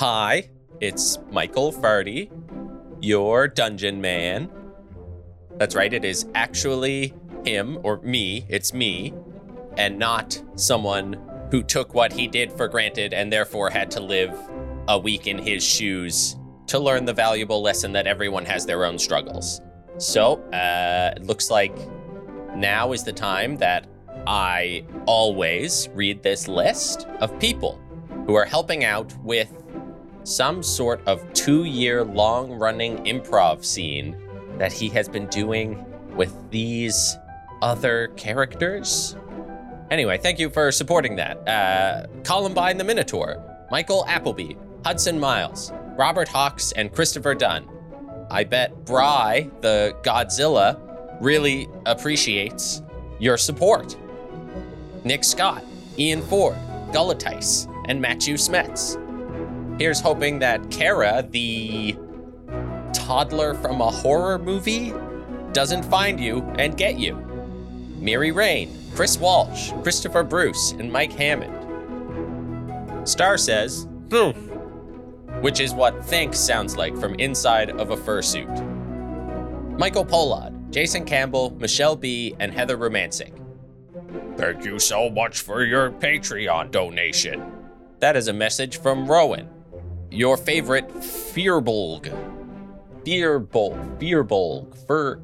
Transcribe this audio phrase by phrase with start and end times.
[0.00, 0.48] Hi,
[0.80, 2.30] it's Michael Farty,
[3.00, 4.48] your dungeon man.
[5.56, 8.46] That's right, it is actually him or me.
[8.48, 9.12] It's me,
[9.76, 14.38] and not someone who took what he did for granted and therefore had to live
[14.86, 16.36] a week in his shoes
[16.68, 19.60] to learn the valuable lesson that everyone has their own struggles.
[19.96, 21.76] So, uh, it looks like
[22.54, 23.88] now is the time that
[24.28, 27.80] I always read this list of people
[28.28, 29.64] who are helping out with
[30.24, 34.16] some sort of two year long running improv scene
[34.58, 35.84] that he has been doing
[36.16, 37.16] with these
[37.62, 39.16] other characters.
[39.90, 41.48] Anyway, thank you for supporting that.
[41.48, 47.68] Uh, Columbine the Minotaur, Michael Appleby, Hudson Miles, Robert Hawks, and Christopher Dunn.
[48.30, 50.78] I bet Bree, the Godzilla,
[51.20, 52.82] really appreciates
[53.18, 53.96] your support.
[55.04, 55.64] Nick Scott,
[55.98, 56.56] Ian Ford,
[56.92, 59.02] Gullatice, and Matthew Smets.
[59.78, 61.96] Here's hoping that Kara, the
[62.92, 64.92] toddler from a horror movie,
[65.52, 67.14] doesn't find you and get you.
[68.00, 71.54] Mary Rain, Chris Walsh, Christopher Bruce, and Mike Hammond.
[73.08, 74.30] Star says, hmm,
[75.42, 78.48] which is what thanks sounds like from inside of a fursuit.
[79.78, 83.32] Michael Pollard, Jason Campbell, Michelle B., and Heather Romancic.
[84.36, 87.52] Thank you so much for your Patreon donation.
[88.00, 89.48] That is a message from Rowan,
[90.10, 92.12] your favorite Fearbolg.
[93.04, 95.20] Fearbolg, Fearbolg, Fur.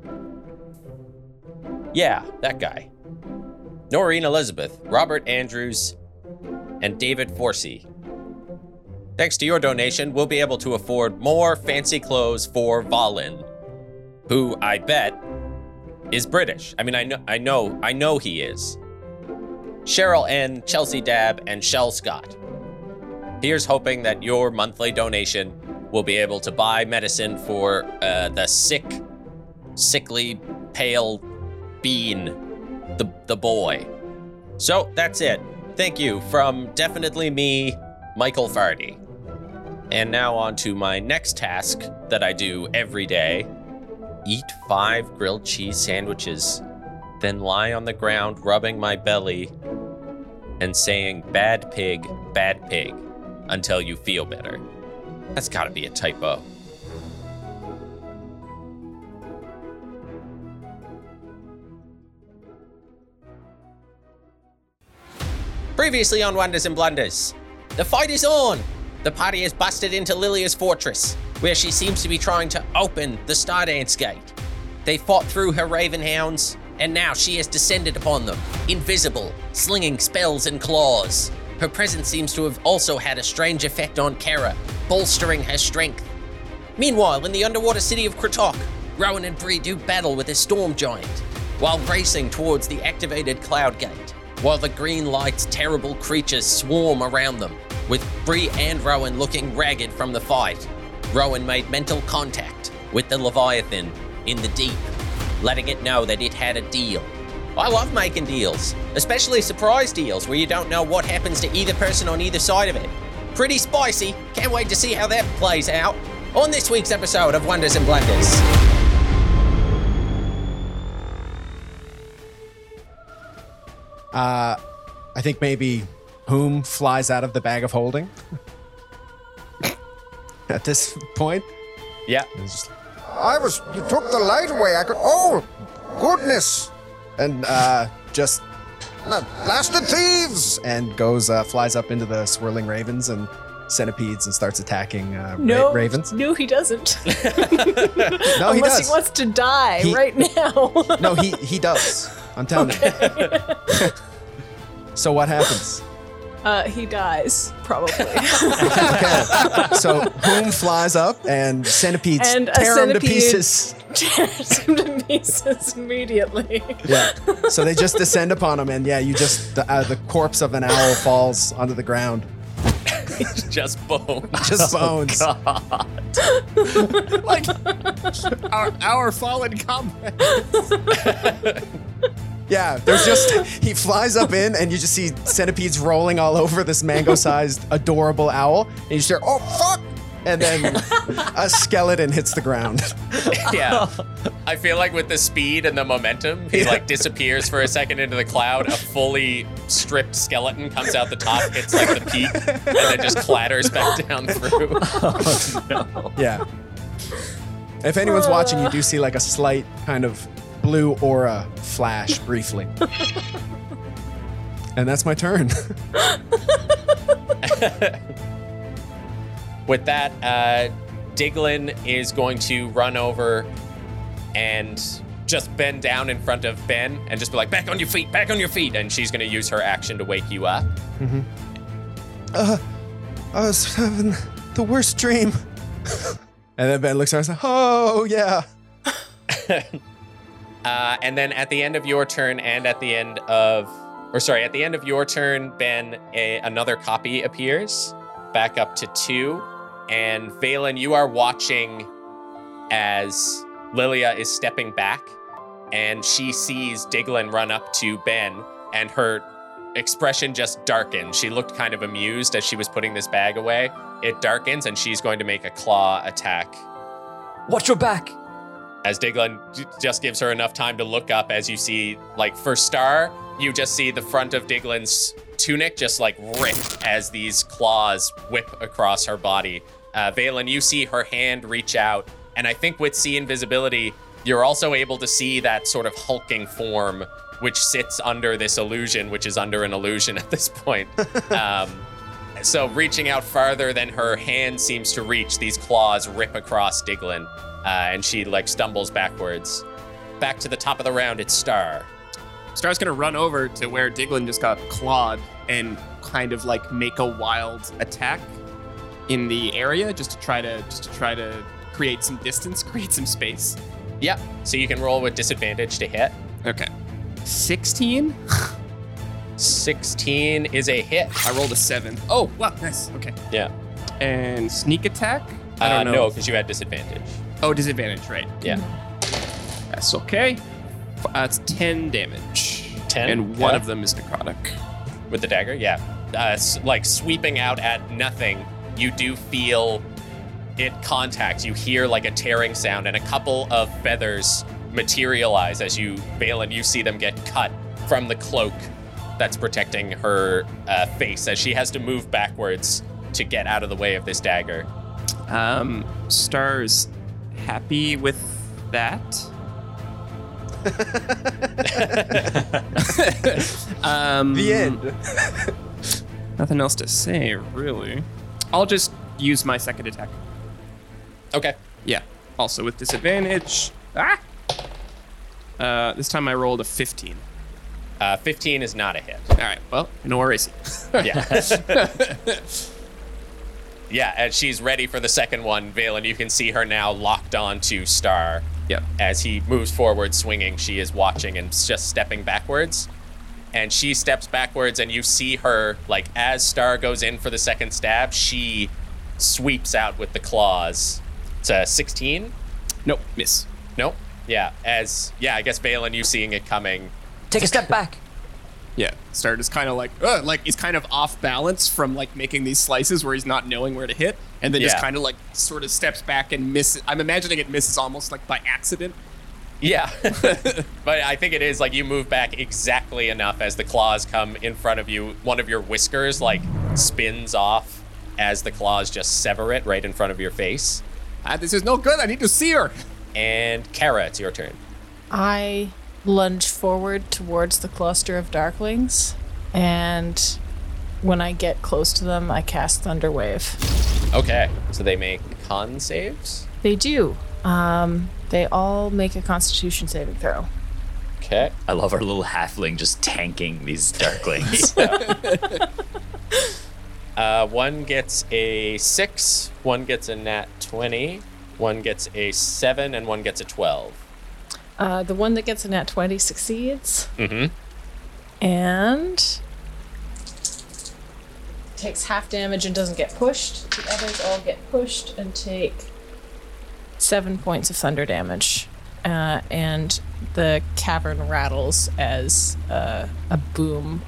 [1.92, 2.90] Yeah, that guy.
[3.90, 5.96] Noreen Elizabeth, Robert Andrews,
[6.82, 7.86] and David Forsey.
[9.16, 13.46] Thanks to your donation, we'll be able to afford more fancy clothes for Valen,
[14.28, 15.22] who I bet
[16.10, 16.74] is British.
[16.78, 18.76] I mean, I know, I know, I know he is.
[19.84, 22.36] Cheryl N, Chelsea Dab, and Shell Scott.
[23.44, 25.52] Here's hoping that your monthly donation
[25.90, 28.86] will be able to buy medicine for uh, the sick,
[29.74, 30.40] sickly,
[30.72, 31.18] pale
[31.82, 32.24] bean,
[32.96, 33.86] the the boy.
[34.56, 35.42] So that's it.
[35.76, 37.76] Thank you from definitely me,
[38.16, 38.96] Michael Fardy.
[39.92, 43.46] And now on to my next task that I do every day
[44.26, 46.62] eat five grilled cheese sandwiches,
[47.20, 49.50] then lie on the ground rubbing my belly
[50.62, 52.94] and saying, Bad pig, bad pig,
[53.48, 54.60] until you feel better.
[55.34, 56.42] That's gotta be a typo.
[65.76, 67.34] Previously on Wonders and Blunders,
[67.76, 68.60] the fight is on!
[69.02, 73.18] The party has busted into Lilia's fortress, where she seems to be trying to open
[73.26, 74.32] the Stardance Gate.
[74.84, 78.38] They fought through her Raven Hounds, and now she has descended upon them,
[78.68, 81.30] invisible, slinging spells and claws.
[81.60, 84.56] Her presence seems to have also had a strange effect on Kara,
[84.88, 86.04] bolstering her strength.
[86.76, 88.56] Meanwhile, in the underwater city of Kratok,
[88.98, 91.06] Rowan and Bree do battle with a storm giant,
[91.60, 94.10] while racing towards the activated Cloud Gate,
[94.42, 97.56] while the green light's terrible creatures swarm around them,
[97.88, 100.68] with Bree and Rowan looking ragged from the fight.
[101.12, 103.90] Rowan made mental contact with the Leviathan
[104.26, 104.74] in the deep,
[105.42, 107.02] letting it know that it had a deal.
[107.56, 111.72] I love making deals, especially surprise deals where you don't know what happens to either
[111.74, 112.88] person on either side of it.
[113.34, 114.14] Pretty spicy.
[114.34, 115.94] Can't wait to see how that plays out
[116.34, 118.40] on this week's episode of Wonders and Blunders.
[124.12, 124.56] Uh,
[125.16, 125.84] I think maybe
[126.26, 128.08] Boom flies out of the bag of holding.
[130.48, 131.42] At this point,
[132.06, 132.24] Yeah.
[133.16, 133.60] I was.
[133.74, 134.74] You took the light away.
[134.76, 134.96] I could.
[134.98, 135.44] Oh,
[136.00, 136.70] goodness!
[137.18, 138.42] And uh, just
[139.44, 140.58] blasted thieves!
[140.64, 143.28] and goes uh, flies up into the swirling ravens and
[143.68, 146.12] centipedes and starts attacking uh, ra- No, ravens.
[146.12, 146.98] No, he doesn't.
[147.06, 148.86] No, he Unless does.
[148.86, 150.72] he wants to die He- right now.
[151.00, 152.10] no, he he does.
[152.36, 152.76] I'm telling you.
[154.94, 155.82] so what happens?
[156.44, 157.94] Uh, he dies probably.
[158.04, 159.24] Okay.
[159.76, 163.74] So boom flies up and centipedes And a tear him to centipede- pieces.
[163.94, 166.62] Tears him to pieces immediately.
[166.84, 167.12] Yeah.
[167.48, 170.54] So they just descend upon him, and yeah, you just the, uh, the corpse of
[170.54, 172.24] an owl falls onto the ground.
[173.50, 174.28] Just bone.
[174.44, 175.20] Just bones.
[177.22, 177.46] like
[178.52, 180.14] our, our fallen comrade.
[182.48, 183.32] Yeah, there's just
[183.62, 188.28] he flies up in, and you just see centipedes rolling all over this mango-sized, adorable
[188.28, 189.80] owl, and you just hear, "Oh Fuck!
[190.26, 190.76] and then
[191.36, 192.94] a skeleton hits the ground.
[193.52, 193.86] yeah.
[194.46, 197.98] I feel like with the speed and the momentum, he like disappears for a second
[197.98, 198.68] into the cloud.
[198.68, 202.30] A fully stripped skeleton comes out the top, hits like the peak,
[202.66, 204.78] and then just clatters back down through.
[205.70, 206.44] Oh, yeah.
[207.84, 210.26] If anyone's watching, you do see like a slight kind of
[210.64, 212.66] blue aura flash briefly.
[214.76, 215.48] and that's my turn.
[219.66, 220.70] With that, uh,
[221.16, 223.44] Diglin is going to run over
[224.34, 224.82] and
[225.26, 228.10] just bend down in front of Ben and just be like, back on your feet,
[228.10, 228.74] back on your feet.
[228.74, 230.64] And she's going to use her action to wake you up.
[232.32, 232.56] Uh,
[233.34, 234.14] I was having
[234.54, 235.30] the worst dream.
[236.56, 238.44] and then Ben looks at her and says, Oh, yeah.
[240.64, 243.68] Uh, and then at the end of your turn and at the end of,
[244.12, 247.94] or sorry, at the end of your turn, Ben, a, another copy appears
[248.32, 249.42] back up to two.
[249.88, 251.86] And Valen, you are watching
[252.70, 253.44] as
[253.74, 255.06] Lilia is stepping back
[255.72, 258.34] and she sees Diglin run up to Ben
[258.72, 259.22] and her
[259.76, 261.18] expression just darkens.
[261.18, 263.70] She looked kind of amused as she was putting this bag away.
[264.02, 266.54] It darkens and she's going to make a claw attack
[267.48, 268.10] Watch your back.
[268.84, 269.38] As Diglin
[269.80, 273.52] just gives her enough time to look up as you see, like, for Star, you
[273.52, 279.04] just see the front of Diglin's tunic just like rip as these claws whip across
[279.04, 279.62] her body.
[279.92, 283.92] Uh, Valen, you see her hand reach out, and I think with see invisibility,
[284.24, 287.04] you're also able to see that sort of hulking form
[287.40, 290.88] which sits under this illusion, which is under an illusion at this point.
[291.32, 291.70] um,
[292.42, 297.26] so reaching out farther than her hand seems to reach, these claws rip across Diglin,
[297.64, 299.64] uh, and she like stumbles backwards.
[300.20, 301.84] Back to the top of the round, it's Star.
[302.54, 306.98] Star's gonna run over to where Diglin just got clawed and kind of like make
[307.00, 308.20] a wild attack
[309.08, 312.92] in the area just to try to just to try to create some distance, create
[312.92, 313.56] some space.
[314.00, 314.20] Yep.
[314.44, 316.12] So you can roll with disadvantage to hit.
[316.46, 316.66] Okay.
[317.24, 318.14] 16?
[319.36, 321.08] 16 is a hit.
[321.26, 321.96] I rolled a 7.
[322.08, 322.90] Oh, wow, nice.
[322.96, 323.12] Okay.
[323.32, 323.50] Yeah.
[324.00, 325.22] And sneak attack?
[325.60, 325.92] I Uh, don't know.
[326.04, 327.02] no, because you had disadvantage.
[327.44, 328.26] Oh, disadvantage, right.
[328.40, 328.56] Yeah.
[329.70, 330.38] That's okay.
[331.14, 332.70] Uh, it's 10 damage.
[332.88, 333.10] 10?
[333.10, 333.56] And one Yeah.
[333.56, 334.36] of them is necrotic.
[335.10, 335.78] With the dagger, yeah.
[336.16, 338.46] Uh, like sweeping out at nothing,
[338.78, 339.82] you do feel
[340.56, 341.44] it contact.
[341.44, 344.42] You hear like a tearing sound, and a couple of feathers
[344.72, 347.52] materialize as you, Valen, you see them get cut
[347.86, 348.54] from the cloak
[349.18, 352.82] that's protecting her uh, face as she has to move backwards
[353.12, 354.66] to get out of the way of this dagger.
[355.28, 356.88] Um, Star's
[357.46, 358.16] happy with
[358.70, 359.26] that.
[363.82, 364.82] um, The end.
[366.38, 368.02] Nothing else to say, really.
[368.52, 370.08] I'll just use my second attack.
[371.34, 371.54] Okay.
[371.84, 372.02] Yeah.
[372.38, 373.70] Also with disadvantage.
[373.94, 374.18] Ah!
[375.58, 377.16] Uh, this time I rolled a 15.
[378.00, 379.20] Uh, 15 is not a hit.
[379.30, 379.60] All right.
[379.70, 380.50] Well, no worries.
[380.94, 381.24] Yeah.
[383.90, 386.04] Yeah, and she's ready for the second one, Valen.
[386.04, 388.42] You can see her now locked on to Star.
[388.68, 388.82] Yep.
[388.98, 392.88] As he moves forward, swinging, she is watching and just stepping backwards.
[393.52, 397.38] And she steps backwards, and you see her, like, as Star goes in for the
[397.38, 398.68] second stab, she
[399.18, 401.00] sweeps out with the claws.
[401.40, 402.32] It's a 16?
[402.84, 403.00] Nope.
[403.16, 403.46] Miss.
[403.76, 403.94] Nope.
[404.26, 406.90] Yeah, as, yeah, I guess Valen, you seeing it coming.
[407.30, 407.98] Take a step back.
[408.76, 408.92] Yeah.
[409.12, 412.44] Star is kind of like, uh, like he's kind of off balance from like making
[412.44, 415.16] these slices where he's not knowing where to hit, and then just kind of like
[415.32, 416.82] sort of steps back and misses.
[416.86, 418.94] I'm imagining it misses almost like by accident.
[419.60, 419.90] Yeah.
[420.02, 424.36] but I think it is like you move back exactly enough as the claws come
[424.36, 425.16] in front of you.
[425.22, 426.42] One of your whiskers like
[426.74, 427.82] spins off
[428.18, 430.82] as the claws just sever it right in front of your face.
[431.24, 432.00] Ah, this is no good.
[432.00, 432.70] I need to see her.
[433.14, 434.54] And Kara, it's your turn.
[435.10, 435.70] I
[436.04, 439.14] lunge forward towards the cluster of darklings,
[439.52, 440.38] and
[441.02, 443.56] when I get close to them, I cast Thunder Wave.
[444.14, 444.50] Okay.
[444.72, 446.46] So they make con saves.
[446.62, 447.16] They do.
[447.44, 450.46] Um, they all make a Constitution saving throw.
[451.18, 451.50] Okay.
[451.68, 454.74] I love our little halfling just tanking these darklings.
[457.16, 461.20] Uh, one gets a six, one gets a nat 20,
[461.58, 463.92] one gets a seven, and one gets a 12.
[464.78, 467.46] Uh, the one that gets a nat 20 succeeds, Mm-hmm.
[468.44, 469.38] and
[471.76, 473.70] takes half damage and doesn't get pushed.
[473.70, 475.74] The others all get pushed and take
[476.98, 478.68] seven points of thunder damage.
[479.04, 480.00] Uh, and
[480.32, 484.02] the cavern rattles as uh, a boom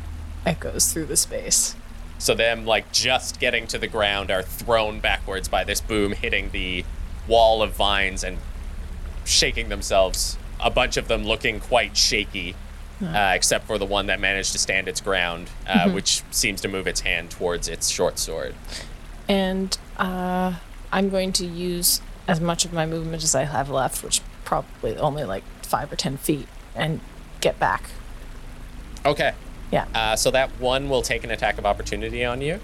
[0.46, 1.76] echoes through the space.
[2.18, 6.50] So them like just getting to the ground are thrown backwards by this boom hitting
[6.50, 6.85] the
[7.28, 8.38] wall of vines and
[9.26, 10.38] shaking themselves.
[10.60, 12.54] A bunch of them looking quite shaky,
[13.02, 16.68] uh, except for the one that managed to stand its ground, uh, which seems to
[16.68, 18.54] move its hand towards its short sword.
[19.28, 20.54] And uh,
[20.92, 24.96] I'm going to use as much of my movement as I have left, which probably
[24.96, 27.00] only like five or ten feet, and
[27.40, 27.90] get back.
[29.04, 29.34] Okay.
[29.70, 29.86] Yeah.
[29.94, 32.60] Uh, so that one will take an attack of opportunity on you.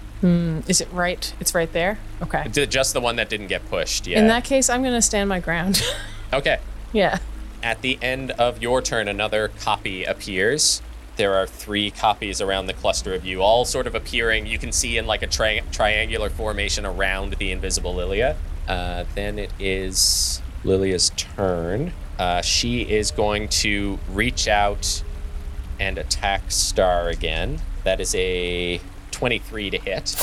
[0.69, 1.35] Is it right?
[1.41, 1.99] It's right there?
[2.23, 2.47] Okay.
[2.49, 4.07] Just the one that didn't get pushed.
[4.07, 4.21] Yeah.
[4.21, 5.83] In that case, I'm going to stand my ground.
[6.33, 6.59] okay.
[6.93, 7.19] yeah.
[7.63, 10.83] At the end of your turn, another copy appears.
[11.17, 14.47] There are three copies around the cluster of you, all sort of appearing.
[14.47, 18.37] You can see in like a tri- triangular formation around the invisible Lilia.
[18.67, 21.93] Uh, then it is Lilia's turn.
[22.19, 25.03] Uh, she is going to reach out
[25.79, 27.61] and attack Star again.
[27.85, 30.17] That is a 23 to hit.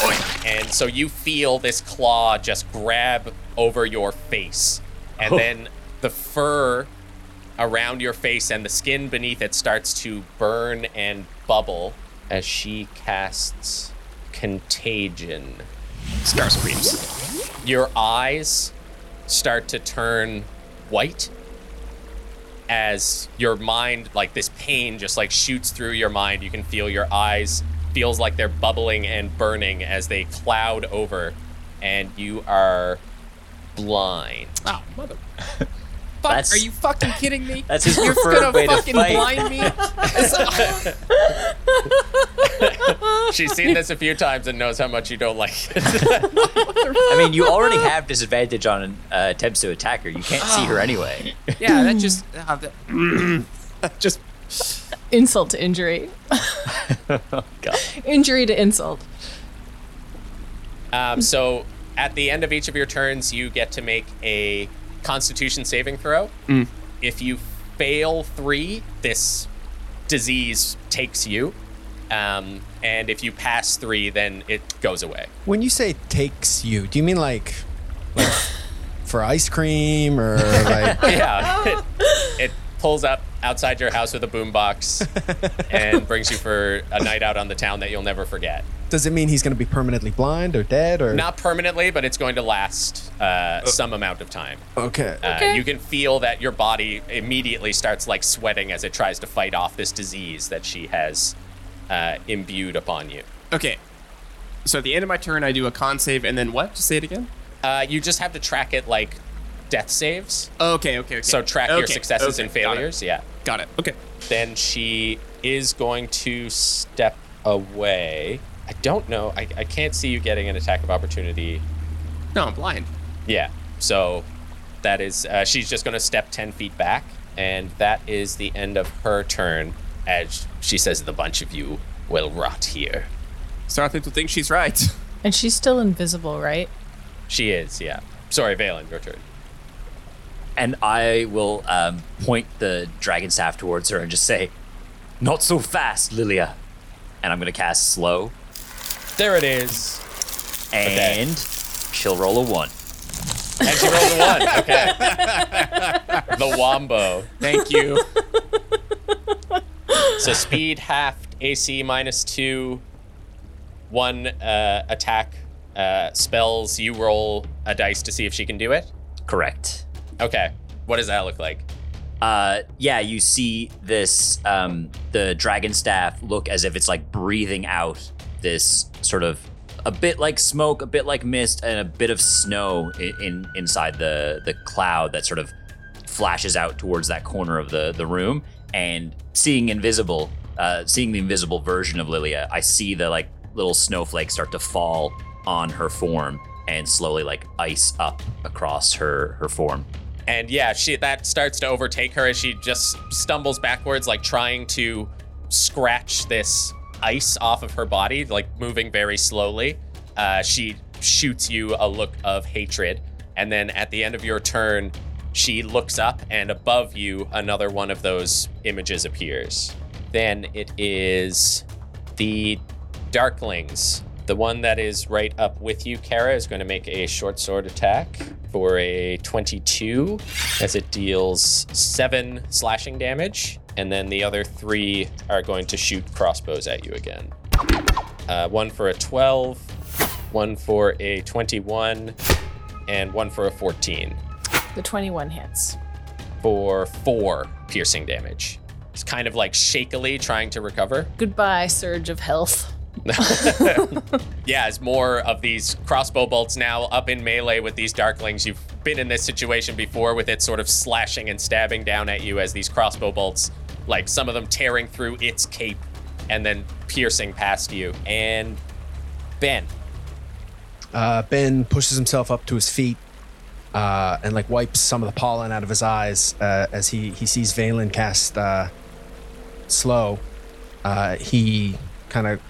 [0.45, 4.81] And so you feel this claw just grab over your face.
[5.19, 5.69] And then
[6.01, 6.87] the fur
[7.59, 11.93] around your face and the skin beneath it starts to burn and bubble
[12.29, 13.91] as she casts
[14.31, 15.55] Contagion.
[16.23, 17.51] Star screams.
[17.65, 18.71] Your eyes
[19.27, 20.43] start to turn
[20.89, 21.29] white
[22.69, 26.87] as your mind like this pain just like shoots through your mind you can feel
[26.89, 27.63] your eyes
[27.93, 31.33] feels like they're bubbling and burning as they cloud over
[31.81, 32.99] and you are
[33.75, 35.17] blind Oh, mother.
[36.21, 37.63] Fuck, That's- are you fucking kidding me?
[37.67, 39.13] That's his You're preferred gonna way to fucking fight.
[39.15, 39.61] blind me?
[43.31, 47.15] She's seen this a few times and knows how much you don't like it I
[47.17, 50.09] mean, you already have disadvantage on uh, attempts to attack her.
[50.09, 51.35] You can't see her anyway.
[51.59, 52.55] yeah, that just uh,
[53.81, 54.19] that, just
[55.11, 56.09] Insult to injury.
[57.07, 57.75] God.
[58.05, 59.03] Injury to insult.
[60.91, 61.65] Um, so
[61.97, 64.67] at the end of each of your turns, you get to make a
[65.03, 66.29] Constitution saving throw.
[67.01, 67.37] If you
[67.77, 69.47] fail three, this
[70.07, 71.53] disease takes you,
[72.11, 75.27] um, and if you pass three, then it goes away.
[75.45, 77.53] When you say takes you, do you mean like,
[78.15, 78.27] like
[79.05, 81.01] for ice cream or like?
[81.03, 81.85] Yeah, it,
[82.39, 85.07] it pulls up outside your house with a boombox
[85.71, 88.65] and brings you for a night out on the town that you'll never forget.
[88.89, 91.13] Does it mean he's going to be permanently blind or dead or?
[91.13, 94.59] Not permanently, but it's going to last uh, some amount of time.
[94.77, 95.17] Okay.
[95.23, 95.55] Uh, Okay.
[95.55, 99.53] You can feel that your body immediately starts like sweating as it tries to fight
[99.53, 101.35] off this disease that she has
[101.89, 103.23] uh, imbued upon you.
[103.53, 103.77] okay.
[104.65, 106.75] So at the end of my turn, I do a con save, and then what?
[106.75, 107.27] Just say it again.
[107.63, 109.15] Uh, you just have to track it like
[109.69, 110.51] death saves.
[110.59, 111.21] Okay, okay, okay.
[111.21, 113.01] So track your Okay, successes okay, and got it, failures.
[113.01, 113.21] Yeah.
[113.45, 113.69] Got it.
[113.79, 113.93] Okay.
[114.27, 118.39] Then she is going to step away.
[118.69, 119.33] I don't know.
[119.35, 121.59] I, I can't see you getting an attack of opportunity.
[122.35, 122.85] No, I'm blind.
[123.25, 123.49] Yeah.
[123.79, 124.23] So
[124.83, 127.03] that is, uh, she's just going to step 10 feet back.
[127.35, 129.73] And that is the end of her turn
[130.05, 133.05] as she says, The bunch of you will rot here.
[133.67, 134.81] Starting to think she's right.
[135.21, 136.69] And she's still invisible, right?
[137.27, 137.99] She is, yeah.
[138.29, 139.19] Sorry, Valen, your turn.
[140.55, 144.49] And I will um, point the dragon staff towards her and just say,
[145.19, 146.55] "Not so fast, Lilia."
[147.21, 148.31] And I'm gonna cast slow,
[149.19, 149.99] There it is.
[150.71, 151.37] and
[151.91, 152.69] she'll roll a one.
[153.59, 154.41] And she rolled a one.
[154.59, 154.85] Okay.
[156.37, 157.23] the Wombo.
[157.41, 157.99] Thank you.
[160.19, 162.79] So speed halved, AC minus two,
[163.89, 165.33] one uh, attack
[165.75, 166.79] uh, spells.
[166.79, 168.89] You roll a dice to see if she can do it.
[169.27, 169.85] Correct.
[170.21, 170.53] Okay.
[170.85, 171.59] What does that look like?
[172.21, 177.65] Uh, yeah, you see this um, the dragon staff look as if it's like breathing
[177.65, 179.39] out this sort of
[179.85, 183.47] a bit like smoke, a bit like mist, and a bit of snow in, in
[183.55, 185.51] inside the the cloud that sort of
[186.07, 188.43] flashes out towards that corner of the the room.
[188.73, 193.73] And seeing invisible, uh, seeing the invisible version of Lilia, I see the like little
[193.73, 195.11] snowflakes start to fall
[195.47, 199.85] on her form and slowly like ice up across her her form.
[200.27, 204.67] And yeah, she that starts to overtake her as she just stumbles backwards, like trying
[204.67, 205.09] to
[205.49, 209.77] scratch this ice off of her body, like moving very slowly.
[210.17, 213.01] Uh, she shoots you a look of hatred,
[213.37, 214.91] and then at the end of your turn,
[215.33, 219.75] she looks up, and above you, another one of those images appears.
[220.11, 221.63] Then it is
[222.17, 222.59] the
[223.11, 224.01] Darklings.
[224.25, 227.39] The one that is right up with you, Kara, is going to make a short
[227.39, 228.19] sword attack
[228.51, 230.19] for a 22
[230.61, 233.58] as it deals seven slashing damage.
[233.77, 237.31] And then the other three are going to shoot crossbows at you again.
[238.27, 239.57] Uh, one for a 12,
[240.33, 242.13] one for a 21,
[242.87, 244.15] and one for a 14
[244.75, 245.77] The 21 hits.
[246.41, 248.59] for four piercing damage.
[248.93, 251.05] It's kind of like shakily trying to recover.
[251.17, 252.73] Goodbye, surge of health.
[254.45, 258.45] Yeah, as more of these crossbow bolts now up in melee with these darklings.
[258.45, 262.23] You've been in this situation before with it sort of slashing and stabbing down at
[262.23, 263.51] you as these crossbow bolts,
[263.87, 265.77] like some of them tearing through its cape
[266.29, 267.93] and then piercing past you.
[268.05, 268.57] And
[269.39, 269.65] Ben,
[270.93, 272.97] Uh, ben pushes himself up to his feet
[273.73, 277.11] uh, and like wipes some of the pollen out of his eyes uh, as he
[277.11, 278.67] he sees Valen cast uh,
[279.67, 280.19] slow.
[280.83, 281.77] Uh, he
[282.09, 282.41] kind of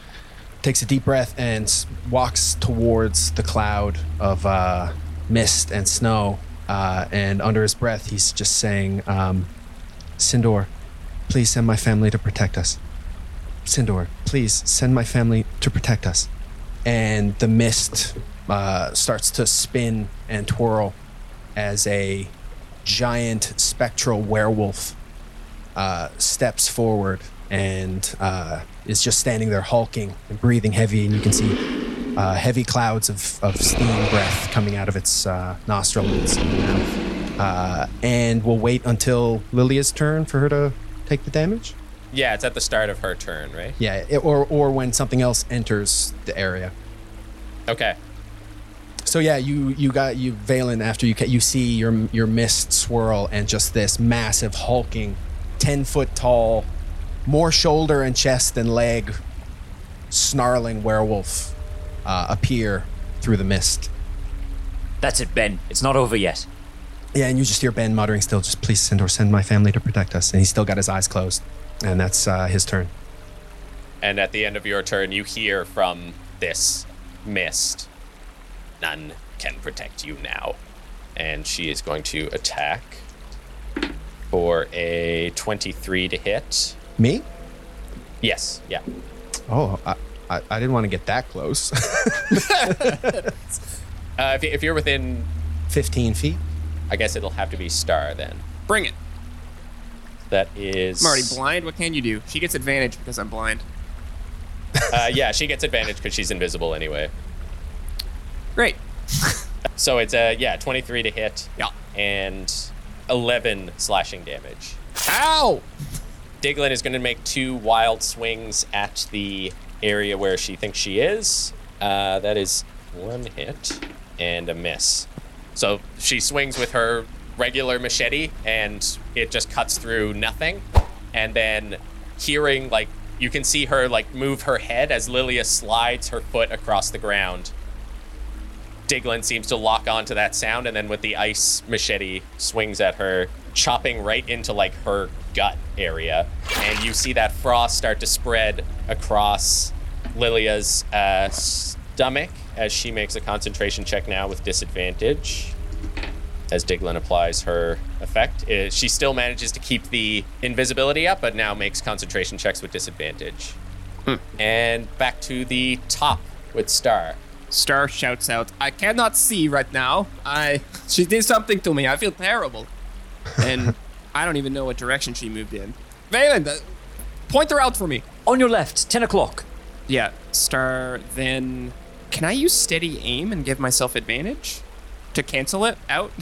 [0.61, 4.91] takes a deep breath and walks towards the cloud of uh,
[5.29, 6.39] mist and snow.
[6.67, 9.45] Uh, and under his breath, he's just saying, um,
[10.17, 10.67] "Sindor,
[11.27, 12.77] please send my family to protect us.
[13.65, 16.29] Sindor, please send my family to protect us."
[16.85, 18.15] and the mist
[18.47, 20.93] uh, starts to spin and twirl
[21.55, 22.27] as a
[22.83, 24.95] giant spectral werewolf
[25.75, 27.19] uh, steps forward
[27.49, 31.88] and uh, is just standing there hulking and breathing heavy and you can see
[32.19, 37.39] uh, heavy clouds of, of steam breath coming out of its uh, nostril and mouth
[37.39, 40.73] uh, and we'll wait until Lilia's turn for her to
[41.05, 41.73] take the damage
[42.11, 43.73] yeah, it's at the start of her turn, right?
[43.79, 46.71] yeah it, or, or when something else enters the area
[47.69, 47.95] Okay.
[49.05, 53.29] So yeah, you you got you Valen after you you see your your mist swirl
[53.31, 55.15] and just this massive hulking,
[55.59, 56.65] ten foot tall,
[57.25, 59.13] more shoulder and chest than leg,
[60.09, 61.55] snarling werewolf
[62.09, 62.83] uh, appear
[63.21, 63.91] through the mist.
[64.99, 65.59] That's it, Ben.
[65.69, 66.47] It's not over yet.
[67.13, 69.79] Yeah, and you just hear Ben muttering still, just please Sindor send my family to
[69.79, 71.43] protect us, and he's still got his eyes closed,
[71.83, 72.87] and that's uh, his turn.
[74.01, 76.87] And at the end of your turn, you hear from this
[77.25, 77.87] mist,
[78.81, 80.55] none can protect you now.
[81.15, 82.81] And she is going to attack
[84.31, 86.75] for a 23 to hit.
[86.97, 87.21] Me?
[88.21, 88.81] Yes, yeah.
[89.49, 89.95] Oh, I
[90.29, 91.71] I, I didn't want to get that close.
[94.19, 95.23] Uh, if, if you're within,
[95.69, 96.35] Fifteen feet.
[96.91, 98.35] I guess it'll have to be Star then.
[98.67, 98.91] Bring it.
[100.29, 101.01] That is.
[101.01, 101.63] I'm already blind.
[101.63, 102.21] What can you do?
[102.27, 103.61] She gets advantage because I'm blind.
[104.93, 107.09] Uh, yeah, she gets advantage because she's invisible anyway.
[108.55, 108.75] Great.
[109.75, 111.69] So it's a yeah, 23 to hit Yeah.
[111.95, 112.53] and
[113.09, 114.75] 11 slashing damage.
[115.09, 115.61] Ow!
[116.41, 120.99] Diglin is going to make two wild swings at the area where she thinks she
[120.99, 121.53] is.
[121.81, 122.63] Uh, that is
[122.93, 123.79] one hit
[124.19, 125.07] and a miss.
[125.55, 127.05] So she swings with her
[127.37, 130.61] regular machete and it just cuts through nothing.
[131.13, 131.77] And then
[132.19, 132.89] hearing, like,
[133.19, 136.97] you can see her, like, move her head as Lilia slides her foot across the
[136.97, 137.51] ground.
[138.87, 142.95] Diglin seems to lock onto that sound and then with the ice machete swings at
[142.95, 146.27] her, chopping right into like her gut area.
[146.57, 149.71] And you see that frost start to spread across
[150.17, 155.53] Lilia's uh, stomach as she makes a concentration check now with disadvantage.
[156.51, 161.35] As Diglin applies her effect, Uh, she still manages to keep the invisibility up, but
[161.35, 163.53] now makes concentration checks with disadvantage.
[164.39, 166.19] And back to the top
[166.53, 167.15] with Star.
[167.49, 170.07] Star shouts out, I cannot see right now.
[170.25, 171.87] I she did something to me.
[171.87, 172.65] I feel terrible.
[173.37, 173.75] And
[174.19, 175.73] I don't even know what direction she moved in.
[176.11, 176.61] Valen,
[177.29, 178.03] point her out for me.
[178.27, 179.45] On your left, 10 o'clock.
[179.87, 181.71] Yeah, Star then
[182.11, 184.59] can I use steady aim and give myself advantage?
[185.13, 186.11] To cancel it out?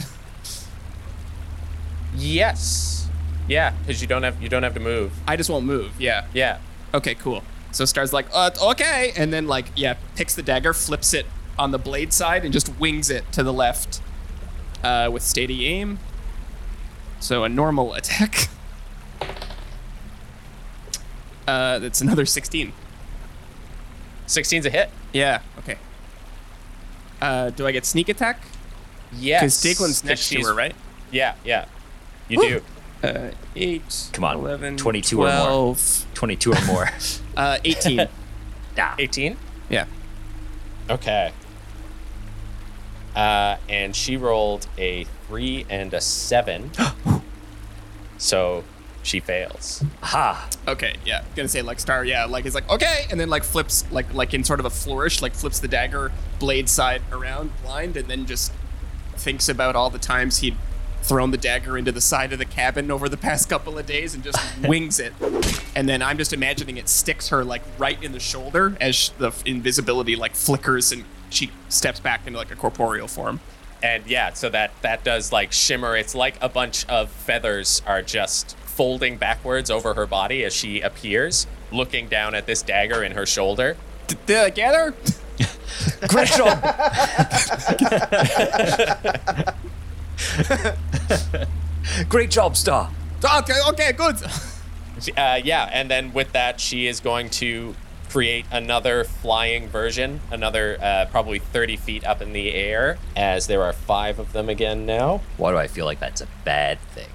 [2.16, 3.08] Yes.
[3.46, 5.12] Yeah, because you don't have you don't have to move.
[5.28, 5.92] I just won't move.
[6.00, 6.26] Yeah.
[6.34, 6.58] Yeah.
[6.92, 7.44] Okay, cool.
[7.70, 11.26] So Star's like, uh, okay, and then like, yeah, picks the dagger, flips it
[11.58, 14.00] on the blade side, and just wings it to the left
[14.82, 16.00] uh, with steady aim.
[17.20, 18.48] So a normal attack.
[21.46, 22.72] Uh, that's another 16.
[24.26, 24.90] 16's a hit.
[25.14, 25.40] Yeah.
[25.60, 25.76] Okay.
[27.22, 28.42] Uh, do I get sneak attack?
[29.18, 29.62] Yes.
[29.62, 30.74] Because 'cause next to her, right?
[31.10, 31.64] Yeah, yeah.
[32.28, 32.62] You do.
[33.02, 34.10] Uh, eight.
[34.12, 35.46] Come on, 11, 22 or more.
[35.46, 36.90] 12, 22 or more.
[37.36, 38.08] Uh, 18.
[38.80, 39.36] Ah, 18?
[39.70, 39.86] yeah.
[40.90, 41.32] Okay.
[43.16, 46.70] Uh, and she rolled a 3 and a 7.
[48.18, 48.64] so
[49.02, 49.82] she fails.
[50.02, 50.48] ha.
[50.66, 51.24] Okay, yeah.
[51.34, 54.34] Gonna say like star, yeah, like it's like okay, and then like flips like like
[54.34, 58.26] in sort of a flourish, like flips the dagger blade side around blind, and then
[58.26, 58.52] just
[59.16, 60.56] thinks about all the times he'd
[61.02, 64.14] thrown the dagger into the side of the cabin over the past couple of days
[64.14, 65.14] and just wings it.
[65.74, 69.32] And then I'm just imagining it sticks her like right in the shoulder as the
[69.46, 73.40] invisibility like flickers and she steps back into like a corporeal form.
[73.82, 75.96] And yeah, so that that does like shimmer.
[75.96, 80.80] It's like a bunch of feathers are just folding backwards over her body as she
[80.80, 83.76] appears, looking down at this dagger in her shoulder.
[84.06, 84.94] D- Did I get her?
[86.08, 86.58] Great job.
[92.08, 92.90] Great job, Star.
[93.24, 94.16] Okay, okay, good.
[95.16, 97.74] Uh, yeah, and then with that, she is going to
[98.08, 103.62] create another flying version, another uh, probably 30 feet up in the air, as there
[103.62, 105.20] are five of them again now.
[105.36, 107.08] Why do I feel like that's a bad thing?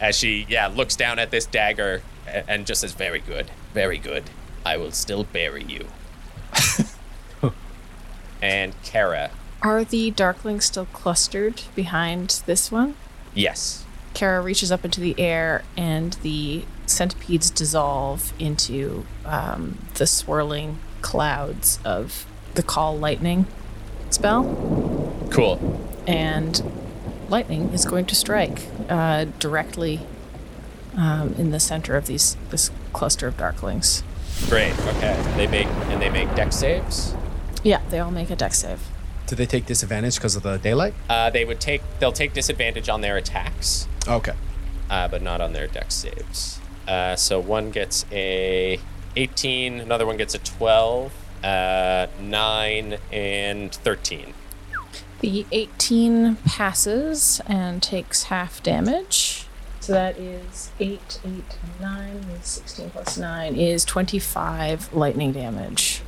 [0.00, 4.24] As she, yeah, looks down at this dagger and just says, Very good, very good.
[4.64, 5.86] I will still bury you.
[8.42, 9.30] and Kara,
[9.62, 12.94] Are the darklings still clustered behind this one?
[13.34, 13.84] yes.
[14.14, 21.78] Kara reaches up into the air, and the centipedes dissolve into um, the swirling clouds
[21.84, 23.46] of the call lightning
[24.10, 24.44] spell.
[25.30, 25.58] Cool.
[26.06, 26.62] and
[27.28, 30.00] lightning is going to strike uh, directly
[30.96, 34.02] um, in the center of these this cluster of darklings.
[34.48, 34.72] Great.
[34.96, 35.14] Okay.
[35.36, 37.14] They make and they make deck saves.
[37.62, 38.80] Yeah, they all make a deck save.
[39.26, 40.94] Do they take disadvantage because of the daylight?
[41.08, 43.86] Uh, they would take they'll take disadvantage on their attacks.
[44.08, 44.32] Okay.
[44.88, 46.58] uh, but not on their deck saves.
[46.88, 48.80] Uh, so one gets a
[49.14, 51.12] 18, another one gets a 12,
[51.44, 54.32] uh, 9, and 13.
[55.20, 59.44] The 18 passes and takes half damage.
[59.80, 61.44] So that is 8, 8,
[61.80, 66.02] 9, is 16 plus 9 is 25 lightning damage.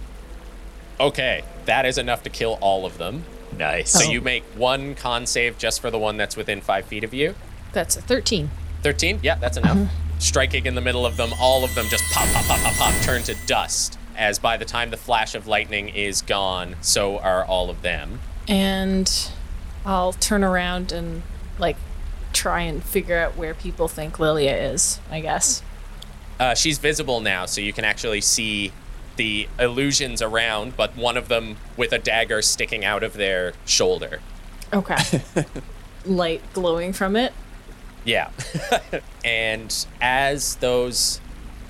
[0.99, 3.25] Okay, that is enough to kill all of them.
[3.59, 3.90] Nice.
[3.90, 4.11] So Oh.
[4.11, 7.35] you make one con save just for the one that's within 5 feet of you.
[7.73, 8.51] That's a 13.
[8.83, 9.21] 13?
[9.23, 9.88] Yeah, that's enough.
[10.21, 12.95] Striking in the middle of them, all of them just pop, pop, pop, pop, pop,
[13.03, 13.99] turn to dust.
[14.17, 18.21] As by the time the flash of lightning is gone, so are all of them.
[18.47, 19.11] And
[19.87, 21.23] I'll turn around and
[21.59, 21.77] like
[22.35, 25.63] try and figure out where people think Lilia is, I guess.
[26.39, 28.73] Uh, she's visible now, so you can actually see
[29.17, 34.21] the illusions around, but one of them with a dagger sticking out of their shoulder.
[34.73, 35.23] Okay.
[36.05, 37.33] Light glowing from it.
[38.05, 38.31] Yeah.
[39.25, 41.21] and as those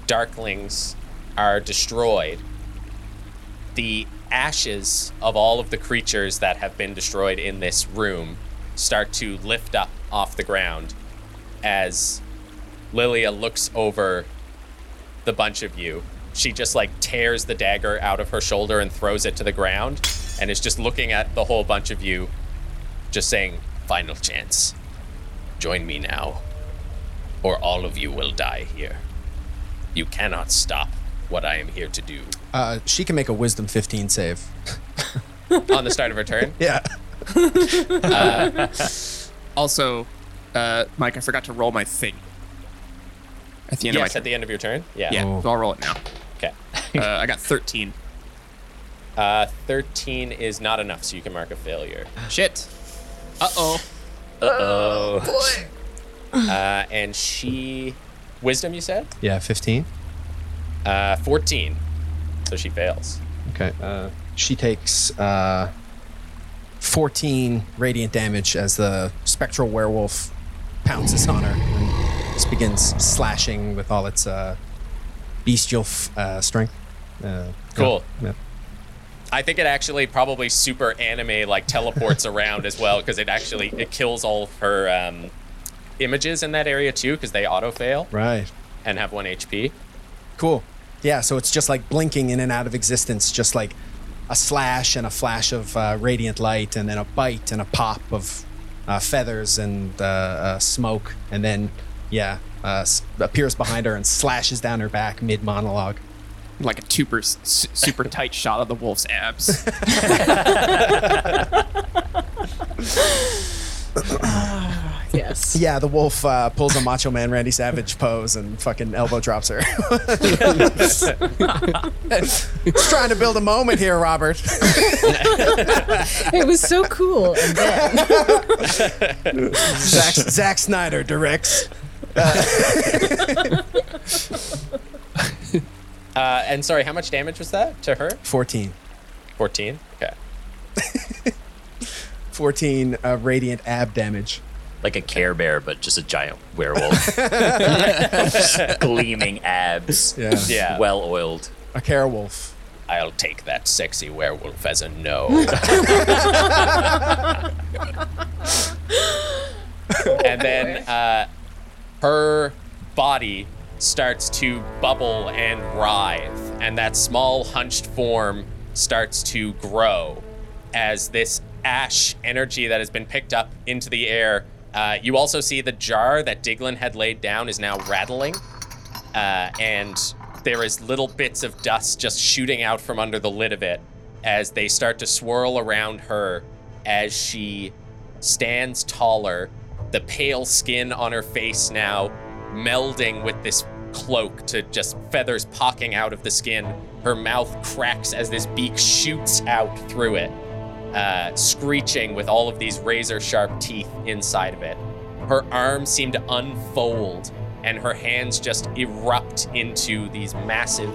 [0.07, 0.95] darklings
[1.37, 2.39] are destroyed,
[3.75, 8.37] the ashes of all of the creatures that have been destroyed in this room
[8.77, 10.95] start to lift up off the ground
[11.63, 12.21] as
[12.93, 14.25] Lilia looks over
[15.25, 16.03] the bunch of you.
[16.33, 19.53] She just like tears the dagger out of her shoulder and throws it to the
[19.53, 20.01] ground
[20.41, 22.29] and is just looking at the whole bunch of you,
[23.11, 24.73] just saying, Final chance.
[25.61, 26.41] Join me now,
[27.45, 28.97] or all of you will die here.
[29.95, 30.89] You cannot stop
[31.29, 32.23] what I am here to do.
[32.53, 34.41] Uh, she can make a wisdom 15 save.
[35.51, 36.81] On the start of her turn, Yeah.
[39.57, 40.07] Also,
[40.55, 42.15] uh, Mike, I forgot to roll my thing.
[43.69, 44.23] At the end yes, of my at turn.
[44.23, 44.85] the end of your turn.
[44.97, 45.11] Yeah.
[45.13, 45.43] Yeah, Oh.
[45.43, 45.95] so I'll roll it now.
[46.39, 46.53] Okay.
[46.97, 47.93] Uh, I got 13.
[49.17, 52.07] Uh, 13 is not enough, so you can mark a failure.
[52.29, 52.67] Shit.
[53.41, 53.81] Uh oh.
[54.43, 55.21] Oh.
[56.33, 57.95] Uh, and she,
[58.43, 59.07] wisdom, you said?
[59.21, 59.85] Yeah, 15.
[60.87, 61.77] Uh, 14.
[62.49, 63.21] So she fails.
[63.55, 63.73] Okay.
[63.83, 65.71] Uh, she takes uh,
[66.81, 70.33] 14 radiant damage as the spectral werewolf
[70.85, 74.57] pounces on her and just begins slashing with all its uh,
[75.45, 76.73] bestial f- uh, strength.
[77.23, 78.03] Uh, Cool.
[78.23, 78.33] yeah.
[79.33, 83.69] I think it actually probably super anime like teleports around as well because it actually
[83.77, 85.31] it kills all of her um,
[85.99, 88.51] images in that area too because they auto fail Right.
[88.85, 89.71] and have one HP.
[90.37, 90.63] Cool.
[91.03, 93.73] Yeah, so it's just like blinking in and out of existence, just like
[94.29, 97.65] a slash and a flash of uh, radiant light, and then a bite and a
[97.65, 98.45] pop of
[98.87, 101.71] uh, feathers and uh, uh, smoke, and then,
[102.11, 102.85] yeah, uh,
[103.19, 105.97] appears behind her and slashes down her back mid monologue.
[106.61, 109.65] Like a super, super tight shot of the wolf's abs.
[115.13, 115.57] Yes.
[115.57, 119.49] Yeah, the wolf uh, pulls a Macho Man Randy Savage pose and fucking elbow drops
[119.49, 119.61] her.
[122.65, 124.41] He's trying to build a moment here, Robert.
[126.33, 127.35] It was so cool.
[127.37, 131.69] And then Zack, Zack Snyder directs.
[132.17, 132.33] Uh,
[136.21, 138.11] and sorry, how much damage was that to her?
[138.23, 138.73] 14.
[139.37, 139.79] 14.
[139.97, 140.15] Okay.
[142.33, 144.41] 14 uh, radiant ab damage.
[144.83, 147.17] like a Care Bear, but just a giant werewolf.
[148.81, 150.17] Gleaming abs.
[150.17, 150.35] Yeah.
[150.47, 150.79] Yeah.
[150.79, 151.51] Well oiled.
[151.75, 152.57] A care wolf.
[152.89, 155.29] I'll take that sexy werewolf as a no.
[160.25, 161.29] and then uh,
[162.03, 162.53] her
[162.97, 163.47] body
[163.83, 170.23] starts to bubble and writhe, and that small hunched form starts to grow
[170.75, 174.45] as this ash energy that has been picked up into the air.
[174.73, 178.35] Uh, you also see the jar that Diglin had laid down is now rattling
[179.15, 180.15] uh, and
[180.45, 183.81] there is little bits of dust just shooting out from under the lid of it
[184.23, 186.43] as they start to swirl around her
[186.87, 187.73] as she
[188.21, 189.51] stands taller
[189.93, 192.11] the pale skin on her face now
[192.53, 196.65] melding with this cloak to just feathers poking out of the skin
[197.03, 200.31] her mouth cracks as this beak shoots out through it
[200.95, 204.77] uh, screeching with all of these razor sharp teeth inside of it
[205.29, 207.33] her arms seem to unfold
[207.65, 210.93] and her hands just erupt into these massive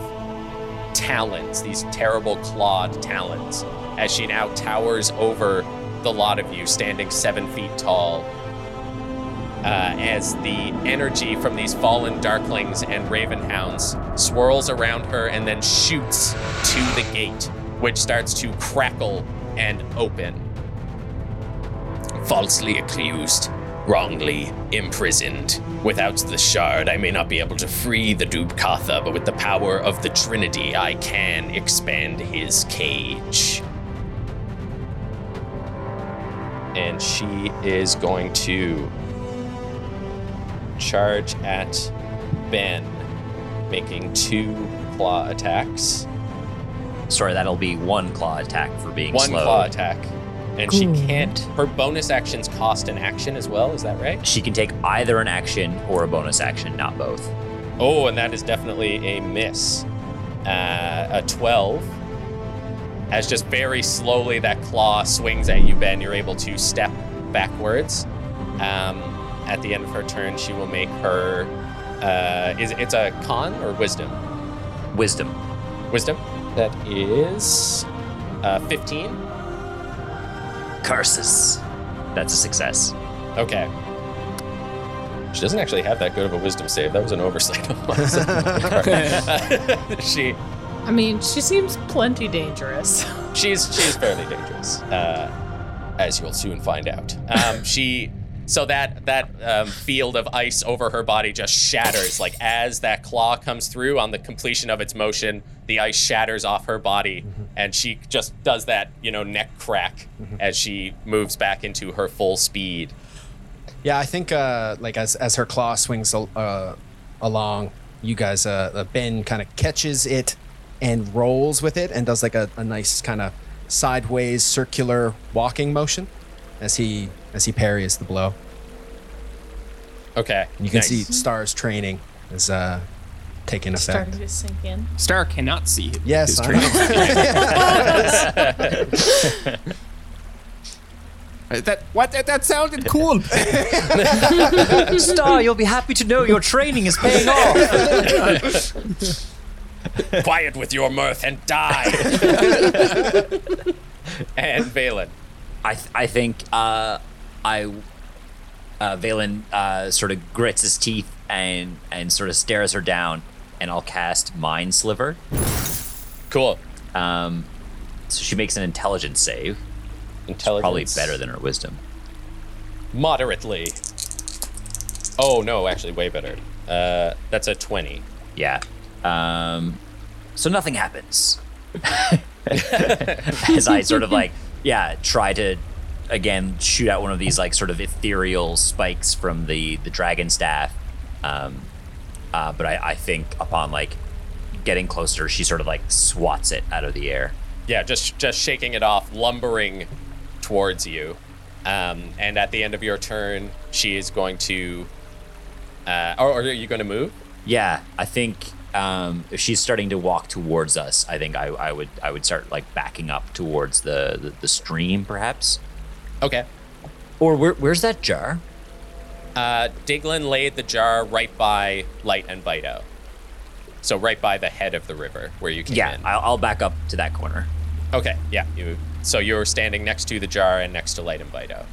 [0.93, 3.63] talons, these terrible clawed talons,
[3.97, 5.61] as she now towers over
[6.01, 8.23] the lot of you, standing seven feet tall.
[9.65, 15.59] Uh, as the energy from these fallen darklings and ravenhounds swirls around her and then
[15.61, 17.45] shoots to the gate,
[17.79, 19.25] which starts to crackle
[19.57, 20.39] and open
[22.25, 23.51] falsely accused,
[23.87, 25.61] wrongly imprisoned.
[25.83, 29.33] Without the shard, I may not be able to free the Dubkatha, but with the
[29.33, 33.61] power of the Trinity, I can expand his cage.
[36.75, 38.91] And she is going to
[40.79, 41.91] charge at
[42.51, 42.83] Ben,
[43.69, 44.53] making two
[44.95, 46.07] claw attacks.
[47.09, 49.43] Sorry, that'll be one claw attack for being One slow.
[49.43, 49.97] claw attack.
[50.57, 51.37] And she can't.
[51.57, 54.25] Her bonus actions cost an action as well, is that right?
[54.25, 57.29] She can take either an action or a bonus action, not both.
[57.77, 59.83] Oh, and that is definitely a miss.
[60.45, 61.83] Uh, a 12.
[63.11, 66.91] As just very slowly that claw swings at you, Ben, you're able to step
[67.31, 68.05] backwards.
[68.61, 69.01] Um,
[69.47, 71.45] at the end of her turn, she will make her.
[72.01, 74.09] Uh, is it's a con or wisdom?
[74.95, 75.33] Wisdom.
[75.91, 76.17] Wisdom.
[76.55, 77.85] That is
[78.43, 79.07] uh, 15.
[80.83, 81.57] Curses.
[82.13, 82.93] That's a success.
[83.37, 83.69] Okay.
[85.33, 86.93] She doesn't actually have that good of a wisdom save.
[86.93, 90.01] That was an oversight on my part.
[90.03, 90.33] she
[90.85, 93.05] I mean, she seems plenty dangerous.
[93.33, 95.31] she's she's fairly dangerous, uh,
[95.97, 97.17] as you'll soon find out.
[97.27, 98.11] Um, she
[98.45, 102.19] so that that um, field of ice over her body just shatters.
[102.19, 106.45] Like as that claw comes through on the completion of its motion, the ice shatters
[106.45, 110.07] off her body, and she just does that you know neck crack
[110.39, 112.93] as she moves back into her full speed.
[113.83, 116.75] Yeah, I think uh, like as as her claw swings uh,
[117.21, 120.35] along, you guys, uh, uh, Ben kind of catches it
[120.81, 123.33] and rolls with it and does like a, a nice kind of
[123.67, 126.07] sideways circular walking motion
[126.59, 128.33] as he as he parries the blow.
[130.17, 130.87] Okay, And you can nice.
[130.87, 131.99] see Star's training
[132.31, 132.79] is uh,
[133.45, 134.13] taking effect.
[134.13, 134.87] Starting to sink in.
[134.97, 135.91] Star cannot see.
[136.05, 136.69] Yes, his I training.
[141.51, 142.11] Uh, that what?
[142.11, 143.21] That, that sounded cool.
[144.99, 148.73] Star, you'll be happy to know your training is paying off.
[150.23, 151.83] Quiet with your mirth and die.
[154.35, 155.09] and Valen.
[155.63, 156.97] I, th- I think uh,
[157.45, 157.65] I
[158.81, 163.21] uh, Valen uh, sort of grits his teeth and and sort of stares her down,
[163.61, 165.15] and I'll cast Mind Sliver.
[166.31, 166.57] Cool.
[166.95, 167.45] Um,
[168.09, 169.59] so she makes an intelligence save.
[170.27, 170.61] Intelligence.
[170.63, 171.77] Probably better than her wisdom.
[172.91, 173.67] Moderately.
[175.19, 176.35] Oh, no, actually, way better.
[176.67, 178.01] Uh, that's a 20.
[178.35, 178.59] Yeah.
[179.03, 179.77] Um,
[180.33, 181.39] so nothing happens.
[182.47, 184.31] As I sort of like,
[184.63, 185.57] yeah, try to
[186.09, 190.29] again shoot out one of these like sort of ethereal spikes from the the dragon
[190.29, 190.73] staff.
[191.23, 191.61] Um,
[192.33, 193.95] uh, but I, I think upon like
[194.63, 197.33] getting closer, she sort of like swats it out of the air.
[197.67, 199.87] Yeah, just just shaking it off, lumbering
[200.41, 201.17] towards you.
[201.65, 204.85] Um, and at the end of your turn, she is going to.
[205.87, 207.11] Uh, or, or are you going to move?
[207.45, 211.71] Yeah, I think um, if she's starting to walk towards us, I think I, I
[211.71, 215.59] would I would start like backing up towards the the, the stream, perhaps.
[216.21, 216.45] Okay.
[217.19, 218.39] Or where, where's that jar?
[219.35, 222.83] Uh, Diglin laid the jar right by Light and Vito.
[223.81, 226.05] So right by the head of the river where you came Yeah, in.
[226.05, 227.47] I'll, I'll back up to that corner.
[227.93, 228.45] Okay, yeah.
[228.57, 228.77] You.
[229.03, 231.65] So you're standing next to the jar and next to Light and Vito.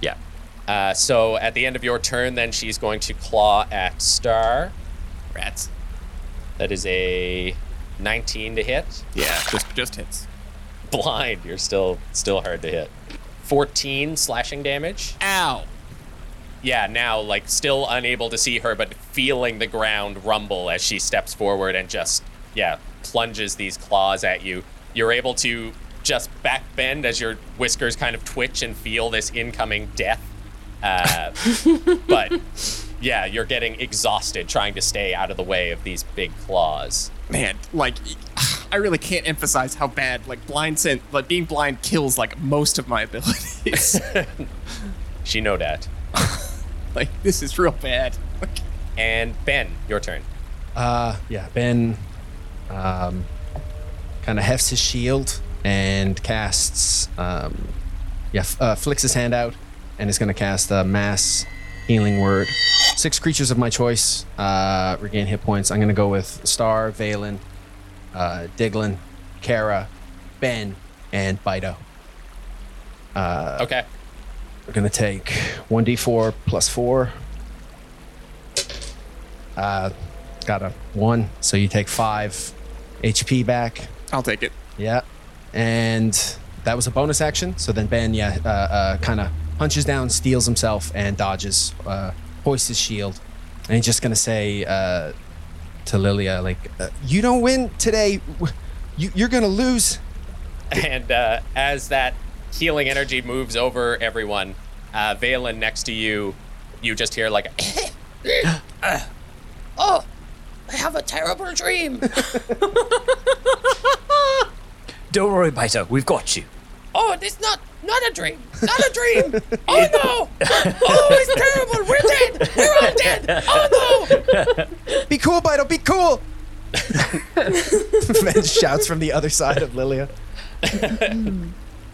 [0.00, 0.16] Yeah.
[0.68, 4.72] Uh, so at the end of your turn, then she's going to claw at Star.
[5.34, 5.68] Rats.
[6.58, 7.54] That is a
[7.98, 9.04] 19 to hit.
[9.14, 10.26] Yeah, just just hits.
[10.90, 12.90] Blind, you're still still hard to hit.
[13.46, 15.14] 14 slashing damage.
[15.22, 15.64] Ow.
[16.62, 20.98] Yeah, now like still unable to see her, but feeling the ground rumble as she
[20.98, 24.64] steps forward and just yeah plunges these claws at you.
[24.94, 29.30] You're able to just back bend as your whiskers kind of twitch and feel this
[29.30, 30.22] incoming death.
[30.82, 31.32] Uh,
[32.08, 32.40] but
[33.00, 37.10] yeah, you're getting exhausted trying to stay out of the way of these big claws.
[37.28, 37.94] Man, like
[38.72, 42.78] I really can't emphasize how bad like blind sense like being blind kills like most
[42.78, 44.00] of my abilities.
[45.26, 45.88] She know that.
[46.94, 48.16] like this is real bad.
[48.96, 50.22] And Ben, your turn.
[50.76, 51.98] Uh, yeah, Ben
[52.70, 53.24] um,
[54.22, 57.68] kind of hefts his shield and casts, um,
[58.32, 59.54] yeah, f- uh, flicks his hand out
[59.98, 61.44] and is going to cast a mass
[61.88, 62.46] healing word.
[62.94, 65.72] Six creatures of my choice uh, regain hit points.
[65.72, 67.38] I'm going to go with Star, Valen,
[68.16, 68.96] uh, Diglin,
[69.42, 69.86] Kara,
[70.40, 70.74] Ben,
[71.12, 71.76] and Bido.
[73.14, 73.84] Uh, Okay.
[74.66, 75.30] We're gonna take
[75.68, 77.12] one d4 plus four.
[79.56, 79.90] Uh,
[80.44, 82.52] got a one, so you take five
[83.02, 83.88] HP back.
[84.12, 84.52] I'll take it.
[84.76, 85.02] Yeah,
[85.54, 86.12] and
[86.64, 87.56] that was a bonus action.
[87.58, 91.72] So then Ben, yeah, uh, uh, kind of punches down, steels himself, and dodges.
[91.86, 92.10] Uh,
[92.44, 93.18] hoists his shield,
[93.68, 95.12] and he's just gonna say uh,
[95.86, 98.20] to Lilia, like, uh, "You don't win today.
[98.96, 99.98] You, you're gonna lose."
[100.70, 102.14] And uh, as that
[102.52, 104.54] healing energy moves over everyone,
[104.92, 106.34] uh, Valen next to you,
[106.82, 107.48] you just hear like,
[109.78, 110.04] Oh,
[110.70, 112.00] I have a terrible dream.
[115.12, 115.88] Don't worry, Bido.
[115.88, 116.44] We've got you.
[116.94, 118.38] Oh, it's not not a dream.
[118.62, 119.40] Not a dream.
[119.68, 120.28] Oh no.
[120.88, 121.84] Oh, it's terrible.
[121.88, 122.50] We're dead.
[122.56, 123.44] We're all dead.
[123.46, 124.66] Oh no.
[125.08, 125.68] Be cool, Bido.
[125.68, 126.20] Be cool.
[128.24, 130.08] Ben shouts from the other side of Lilia.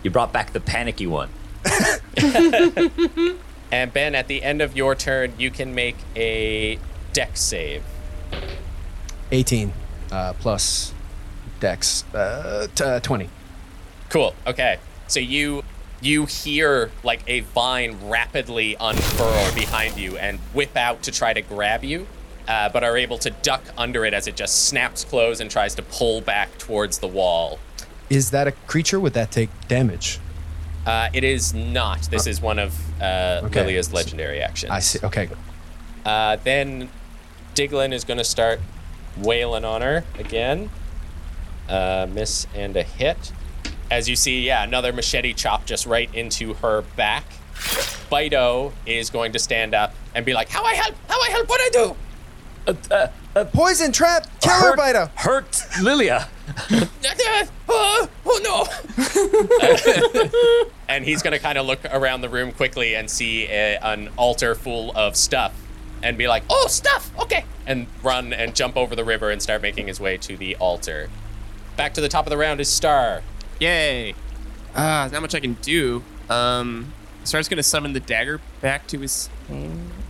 [0.03, 1.29] You brought back the panicky one.
[3.70, 6.79] and Ben, at the end of your turn, you can make a
[7.12, 7.85] Dex save.
[9.31, 9.72] 18
[10.11, 10.92] uh, plus
[11.61, 13.31] dex uh, t- uh, 20
[14.11, 14.35] Cool.
[14.46, 14.79] Okay.
[15.07, 15.62] So you
[16.03, 21.40] you hear like a vine rapidly unfurl behind you and whip out to try to
[21.40, 22.07] grab you,
[22.49, 25.75] uh, but are able to duck under it as it just snaps closed and tries
[25.75, 27.59] to pull back towards the wall.
[28.11, 30.19] is that a creature would that take damage
[30.87, 32.03] Uh, it is not.
[32.11, 33.61] This is one of uh, Okay.
[33.61, 34.71] Lilia's legendary actions.
[34.73, 35.29] i see okay
[36.05, 36.89] Uh, then
[37.55, 38.59] Diglin is going to start
[39.19, 40.71] wailing on her again.
[41.69, 43.33] Uh, miss and a hit.
[43.91, 47.25] As you see, yeah, another machete chop just right into her back.
[48.11, 50.97] Bido is going to stand up and be like, How I help?
[51.09, 51.49] How I help?
[51.49, 51.95] What I do?
[53.53, 55.11] Poison trap kill her Bido.
[55.16, 56.29] Hurt Lilia.
[56.70, 58.40] Uh, uh, oh, oh
[60.62, 60.68] no.
[60.88, 64.09] and he's going to kind of look around the room quickly and see a, an
[64.16, 65.53] altar full of stuff
[66.03, 67.11] and be like, Oh, stuff.
[67.20, 67.44] Okay.
[67.66, 71.09] and run and jump over the river and start making his way to the altar.
[71.77, 73.22] Back to the top of the round is Star.
[73.61, 74.14] Yay.
[74.75, 76.03] Ah, not much I can do.
[76.29, 76.92] Um,
[77.25, 79.31] Star's gonna summon the dagger back to his.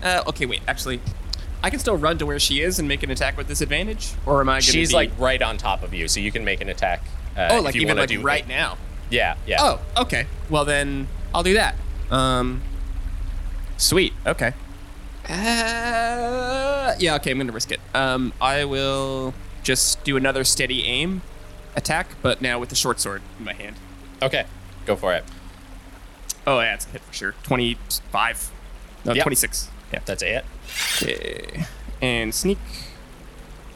[0.02, 0.62] Uh, okay, wait.
[0.66, 1.00] Actually,
[1.62, 4.40] I can still run to where she is and make an attack with disadvantage, or
[4.40, 4.62] am I gonna?
[4.62, 7.02] She's be- like right on top of you, so you can make an attack.
[7.36, 8.76] Uh, oh, like you even like do right now.
[9.10, 9.58] Yeah, yeah.
[9.60, 10.26] Oh, okay.
[10.50, 11.76] Well then, I'll do that.
[12.10, 12.62] Um,
[13.76, 14.12] sweet.
[14.26, 14.52] Okay.
[15.28, 17.14] Uh, yeah.
[17.16, 17.80] Okay, I'm gonna risk it.
[17.94, 21.22] Um, I will just do another steady aim
[21.76, 23.76] attack, but now with the short sword in my hand.
[24.20, 24.44] Okay,
[24.86, 25.24] go for it.
[26.46, 27.34] Oh, yeah, it's a hit for sure.
[27.44, 28.50] Twenty-five.
[29.04, 29.22] No, Yep.
[29.24, 29.68] twenty-six.
[29.92, 30.00] Yeah.
[30.04, 30.44] That's it.
[31.02, 31.64] Okay.
[32.00, 32.58] And sneak.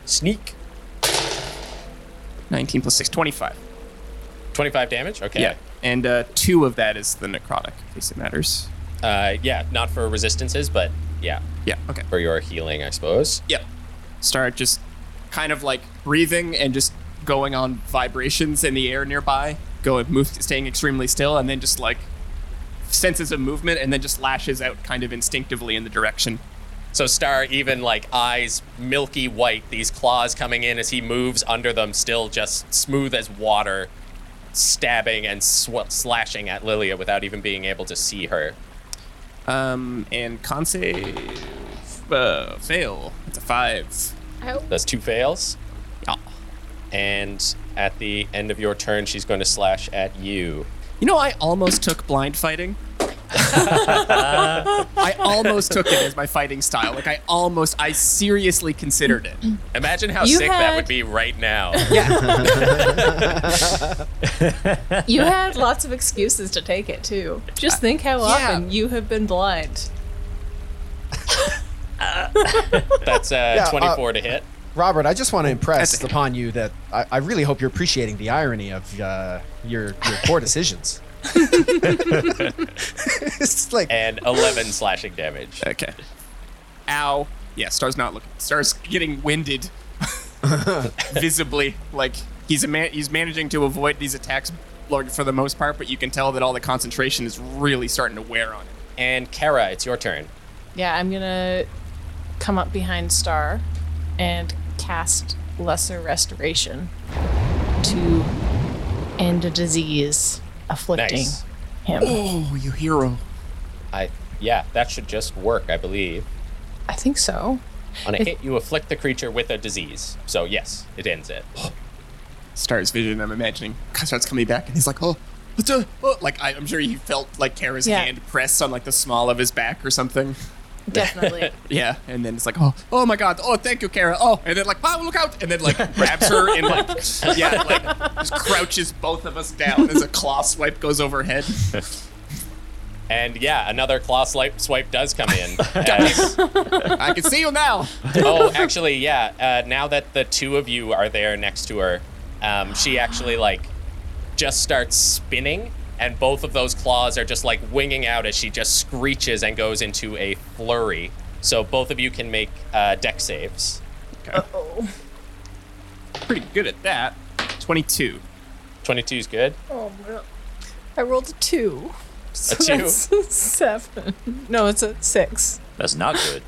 [0.05, 0.55] Sneak.
[2.51, 3.57] 19 plus 6, 25.
[4.55, 5.23] 25 damage?
[5.23, 5.41] Okay.
[5.43, 5.55] Yeah.
[5.83, 8.69] And uh, two of that is the necrotic, in case it matters.
[9.03, 12.03] Uh, yeah, not for resistances, but yeah, Yeah, okay.
[12.09, 13.43] for your healing, I suppose.
[13.49, 13.65] Yep.
[14.21, 14.81] Start just
[15.31, 16.93] kind of like breathing and just
[17.25, 21.79] going on vibrations in the air nearby, going, move, staying extremely still, and then just
[21.79, 21.99] like
[22.93, 26.39] senses a movement and then just lashes out kind of instinctively in the direction.
[26.93, 31.73] So Star, even like eyes milky white, these claws coming in as he moves under
[31.73, 33.89] them, still just smooth as water,
[34.53, 38.55] stabbing and sw- slashing at Lilia without even being able to see her.
[39.47, 41.17] Um, and con save
[42.11, 43.13] uh, fail.
[43.27, 44.15] It's a five.
[44.69, 45.57] That's two fails.
[46.07, 46.17] Yeah.
[46.93, 50.67] And at the end of your turn, she's going to slash at you.
[51.01, 52.77] You know, I almost took blind fighting,
[53.31, 56.95] I almost took it as my fighting style.
[56.95, 59.37] Like I almost, I seriously considered it.
[59.75, 61.73] Imagine how You sick that had- would be right now.
[65.07, 67.43] You had lots of excuses to take it too.
[67.55, 69.91] Just think how often you have been blind.
[71.99, 74.43] That's uh, uh, 24 to hit.
[74.75, 78.19] Robert, I just want to impress upon you that I, I really hope you're appreciating
[78.19, 81.01] the irony of uh, your your poor decisions.
[83.41, 85.63] it's like And 11 slashing damage.
[85.67, 85.93] Okay.
[86.89, 87.27] Ow.
[87.55, 88.31] Yeah, Star's not looking.
[88.39, 89.71] Star's getting winded,
[91.13, 91.75] visibly.
[91.93, 92.15] Like
[92.49, 92.91] he's a man.
[92.93, 94.53] He's managing to avoid these attacks,
[94.91, 95.79] like, for the most part.
[95.79, 98.75] But you can tell that all the concentration is really starting to wear on him.
[98.99, 100.29] And Kara, it's your turn.
[100.75, 101.65] Yeah, I'm gonna
[102.39, 103.61] come up behind Star
[104.19, 106.91] and cast Lesser Restoration
[107.83, 108.25] to
[109.19, 111.43] end a disease afflicting Nice.
[111.85, 112.03] him.
[112.05, 113.19] Oh, you hero!
[113.93, 114.11] I
[114.41, 116.25] yeah, that should just work, I believe.
[116.89, 117.59] I think so.
[118.07, 120.17] On a It- hit, you afflict the creature with a disease.
[120.27, 121.45] So yes, it ends it.
[122.55, 123.21] Star's vision.
[123.21, 125.17] I'm imagining starts coming back, and he's like, "Oh,
[125.57, 128.03] what's a, oh," like I, I'm sure he felt like Kara's Yeah.
[128.05, 130.37] hand press on like the small of his back or something.
[130.91, 131.51] Definitely.
[131.69, 134.17] Yeah, and then it's like, oh, oh my God, oh, thank you, Kara.
[134.21, 136.89] Oh, and then like, wow, look out, and then like grabs her and like,
[137.37, 141.45] yeah, like just crouches both of us down as a claw swipe goes overhead.
[143.09, 145.57] And yeah, another claw swipe, swipe does come in.
[145.77, 147.87] as- I can see you now.
[148.17, 149.33] oh, actually, yeah.
[149.65, 152.01] Uh, now that the two of you are there next to her,
[152.43, 153.63] um, she actually like
[154.35, 158.51] just starts spinning, and both of those claws are just like winging out as she
[158.51, 161.11] just screeches and goes into a flurry.
[161.41, 163.81] So both of you can make uh, Dex saves.
[164.35, 164.89] oh.
[166.15, 167.15] Pretty good at that.
[167.61, 168.21] Twenty-two.
[168.85, 169.55] 22 is good.
[169.71, 170.21] Oh no.
[170.97, 171.93] I rolled a two.
[172.33, 172.83] So two?
[172.83, 174.15] that's a seven.
[174.49, 175.61] No, it's a six.
[175.77, 176.43] That's not good.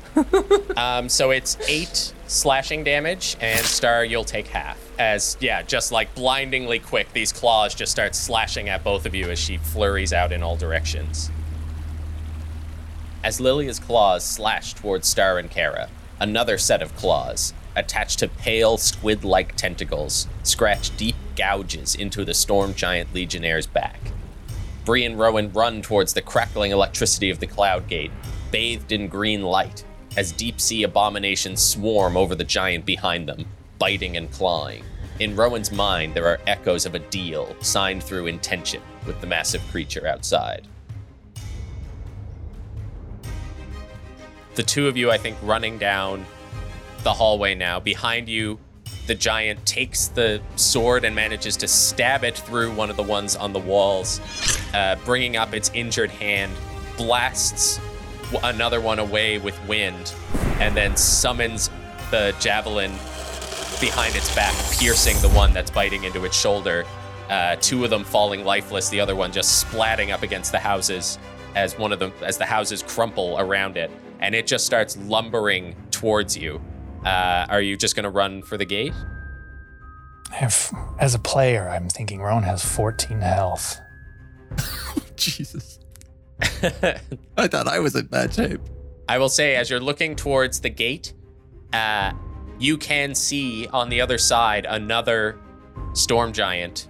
[0.77, 4.77] Um, so it's eight slashing damage, and Star, you'll take half.
[4.99, 9.29] As yeah, just like blindingly quick, these claws just start slashing at both of you
[9.29, 11.31] as she flurries out in all directions.
[13.23, 15.87] As Lilia's claws slash towards Star and Kara,
[16.19, 22.73] another set of claws, attached to pale squid-like tentacles, scratch deep gouges into the storm
[22.73, 23.99] giant legionnaire's back.
[24.83, 28.11] Bree and Rowan run towards the crackling electricity of the cloud gate,
[28.51, 29.85] bathed in green light,
[30.17, 33.45] as deep sea abominations swarm over the giant behind them,
[33.79, 34.83] biting and clawing.
[35.19, 39.61] In Rowan's mind, there are echoes of a deal signed through intention with the massive
[39.71, 40.67] creature outside.
[44.55, 46.25] The two of you, I think, running down
[47.03, 47.79] the hallway now.
[47.79, 48.59] Behind you,
[49.07, 53.35] the giant takes the sword and manages to stab it through one of the ones
[53.35, 54.21] on the walls,
[54.73, 56.51] uh, bringing up its injured hand,
[56.95, 57.79] blasts
[58.43, 60.13] another one away with wind,
[60.59, 61.69] and then summons
[62.11, 62.91] the javelin
[63.79, 66.85] behind its back, piercing the one that's biting into its shoulder.
[67.29, 71.19] Uh, two of them falling lifeless, the other one just splatting up against the houses
[71.55, 75.75] as one of them as the houses crumple around it, and it just starts lumbering
[75.91, 76.61] towards you.
[77.05, 78.93] Uh, are you just gonna run for the gate?
[80.41, 83.79] If, as a player, I'm thinking Rowan has 14 health.
[85.15, 85.79] Jesus.
[86.41, 88.61] I thought I was in bad shape.
[89.07, 91.13] I will say, as you're looking towards the gate,
[91.73, 92.13] uh,
[92.59, 95.39] you can see on the other side another
[95.93, 96.87] storm giant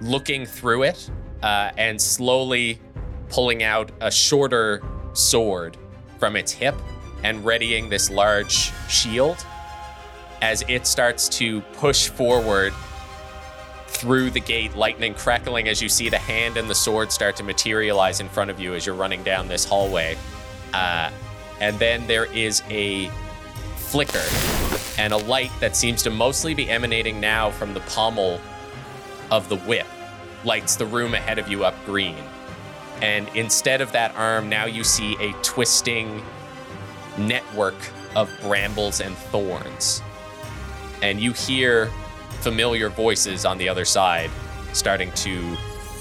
[0.00, 1.10] looking through it
[1.42, 2.80] uh, and slowly
[3.28, 5.76] pulling out a shorter sword
[6.18, 6.74] from its hip
[7.22, 9.44] and readying this large shield
[10.42, 12.72] as it starts to push forward
[13.86, 17.42] through the gate, lightning crackling as you see the hand and the sword start to
[17.42, 20.16] materialize in front of you as you're running down this hallway.
[20.74, 21.10] Uh,
[21.60, 23.10] and then there is a
[23.96, 24.28] flicker
[24.98, 28.38] and a light that seems to mostly be emanating now from the pommel
[29.30, 29.86] of the whip,
[30.44, 32.22] lights the room ahead of you up green.
[33.00, 36.22] And instead of that arm, now you see a twisting
[37.16, 37.74] network
[38.14, 40.02] of brambles and thorns.
[41.00, 41.86] And you hear
[42.40, 44.30] familiar voices on the other side
[44.74, 45.56] starting to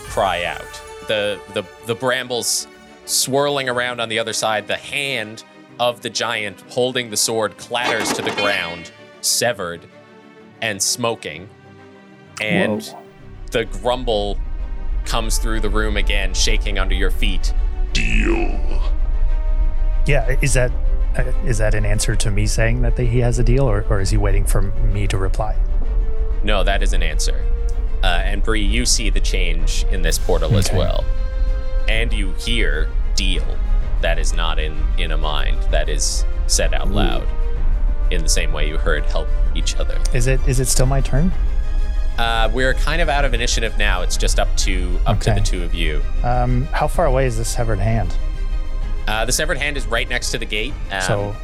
[0.09, 0.81] cry out.
[1.07, 2.67] The the the brambles
[3.05, 5.45] swirling around on the other side, the hand
[5.79, 9.87] of the giant holding the sword clatters to the ground, severed
[10.61, 11.49] and smoking.
[12.41, 13.03] And Whoa.
[13.51, 14.39] the grumble
[15.05, 17.53] comes through the room again, shaking under your feet.
[17.93, 18.81] Deal.
[20.05, 20.71] Yeah, is that
[21.17, 24.09] uh, that an answer to me saying that he has a deal, or, or is
[24.09, 25.55] he waiting for me to reply?
[26.43, 27.45] No, that is an answer.
[28.03, 31.03] Uh, and Bree, you see the change in this portal as well.
[31.03, 31.25] And
[31.87, 33.45] and you hear deal.
[34.01, 35.61] That is not in in a mind.
[35.71, 37.27] That is said out loud.
[38.11, 39.97] In the same way you heard help each other.
[40.13, 41.31] Is it is it still my turn?
[42.17, 44.01] Uh, we're kind of out of initiative now.
[44.01, 46.01] It's just up to up to the two of you.
[46.23, 48.15] Um, how far away is this severed hand?
[49.07, 50.73] Uh, the severed hand is right next to the gate.
[50.91, 51.35] Um, so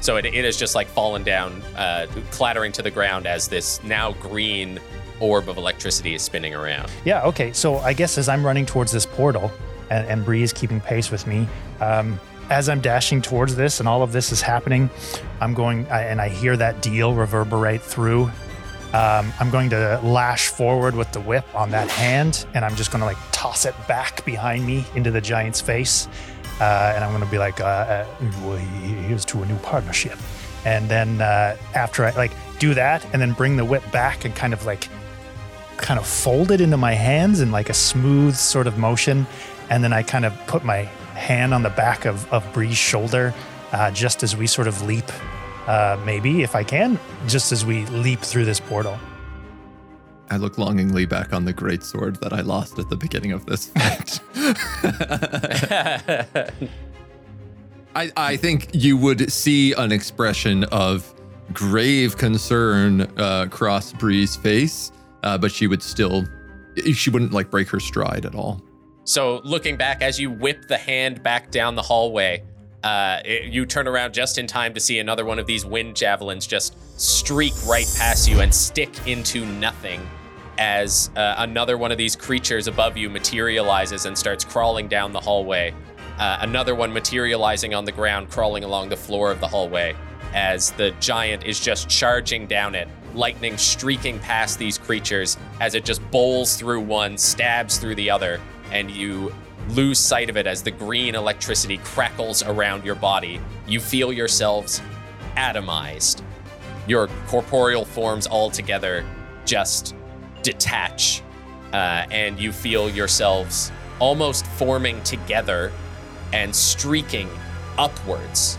[0.00, 3.82] So it, it has just like fallen down, uh, clattering to the ground as this
[3.84, 4.80] now green
[5.18, 6.90] orb of electricity is spinning around.
[7.04, 7.52] yeah, okay.
[7.52, 9.50] So I guess as I'm running towards this portal,
[9.90, 11.46] and, and Bree is keeping pace with me,
[11.80, 12.18] um,
[12.48, 14.90] as I'm dashing towards this, and all of this is happening,
[15.40, 18.24] I'm going, I, and I hear that deal reverberate through.
[18.92, 22.90] Um, I'm going to lash forward with the whip on that hand, and I'm just
[22.90, 26.08] going to like toss it back behind me into the giant's face.
[26.60, 28.06] Uh, and I'm going to be like, uh, uh,
[28.42, 30.18] well, here's to a new partnership.
[30.66, 34.34] And then uh, after I like do that, and then bring the whip back and
[34.34, 34.88] kind of like
[35.76, 39.26] kind of fold it into my hands in like a smooth sort of motion.
[39.70, 40.82] And then I kind of put my
[41.14, 43.34] hand on the back of, of Bree's shoulder
[43.72, 45.04] uh, just as we sort of leap,
[45.66, 48.98] uh, maybe if I can, just as we leap through this portal.
[50.28, 53.46] I look longingly back on the great sword that I lost at the beginning of
[53.46, 54.20] this fight.
[57.96, 61.12] I, I think you would see an expression of
[61.52, 64.92] grave concern uh, cross Bree's face,
[65.24, 66.24] uh, but she would still,
[66.94, 68.62] she wouldn't like break her stride at all.
[69.10, 72.44] So looking back as you whip the hand back down the hallway,
[72.84, 75.96] uh, it- you turn around just in time to see another one of these wind
[75.96, 80.08] javelins just streak right past you and stick into nothing
[80.58, 85.18] as uh, another one of these creatures above you materializes and starts crawling down the
[85.18, 85.74] hallway.
[86.20, 89.92] Uh, another one materializing on the ground, crawling along the floor of the hallway
[90.34, 92.86] as the giant is just charging down it,
[93.16, 98.38] lightning streaking past these creatures as it just bowls through one, stabs through the other,
[98.70, 99.32] and you
[99.68, 103.40] lose sight of it as the green electricity crackles around your body.
[103.66, 104.80] You feel yourselves
[105.36, 106.22] atomized.
[106.86, 109.04] Your corporeal forms all together
[109.44, 109.94] just
[110.42, 111.22] detach,
[111.72, 115.72] uh, and you feel yourselves almost forming together
[116.32, 117.28] and streaking
[117.78, 118.58] upwards.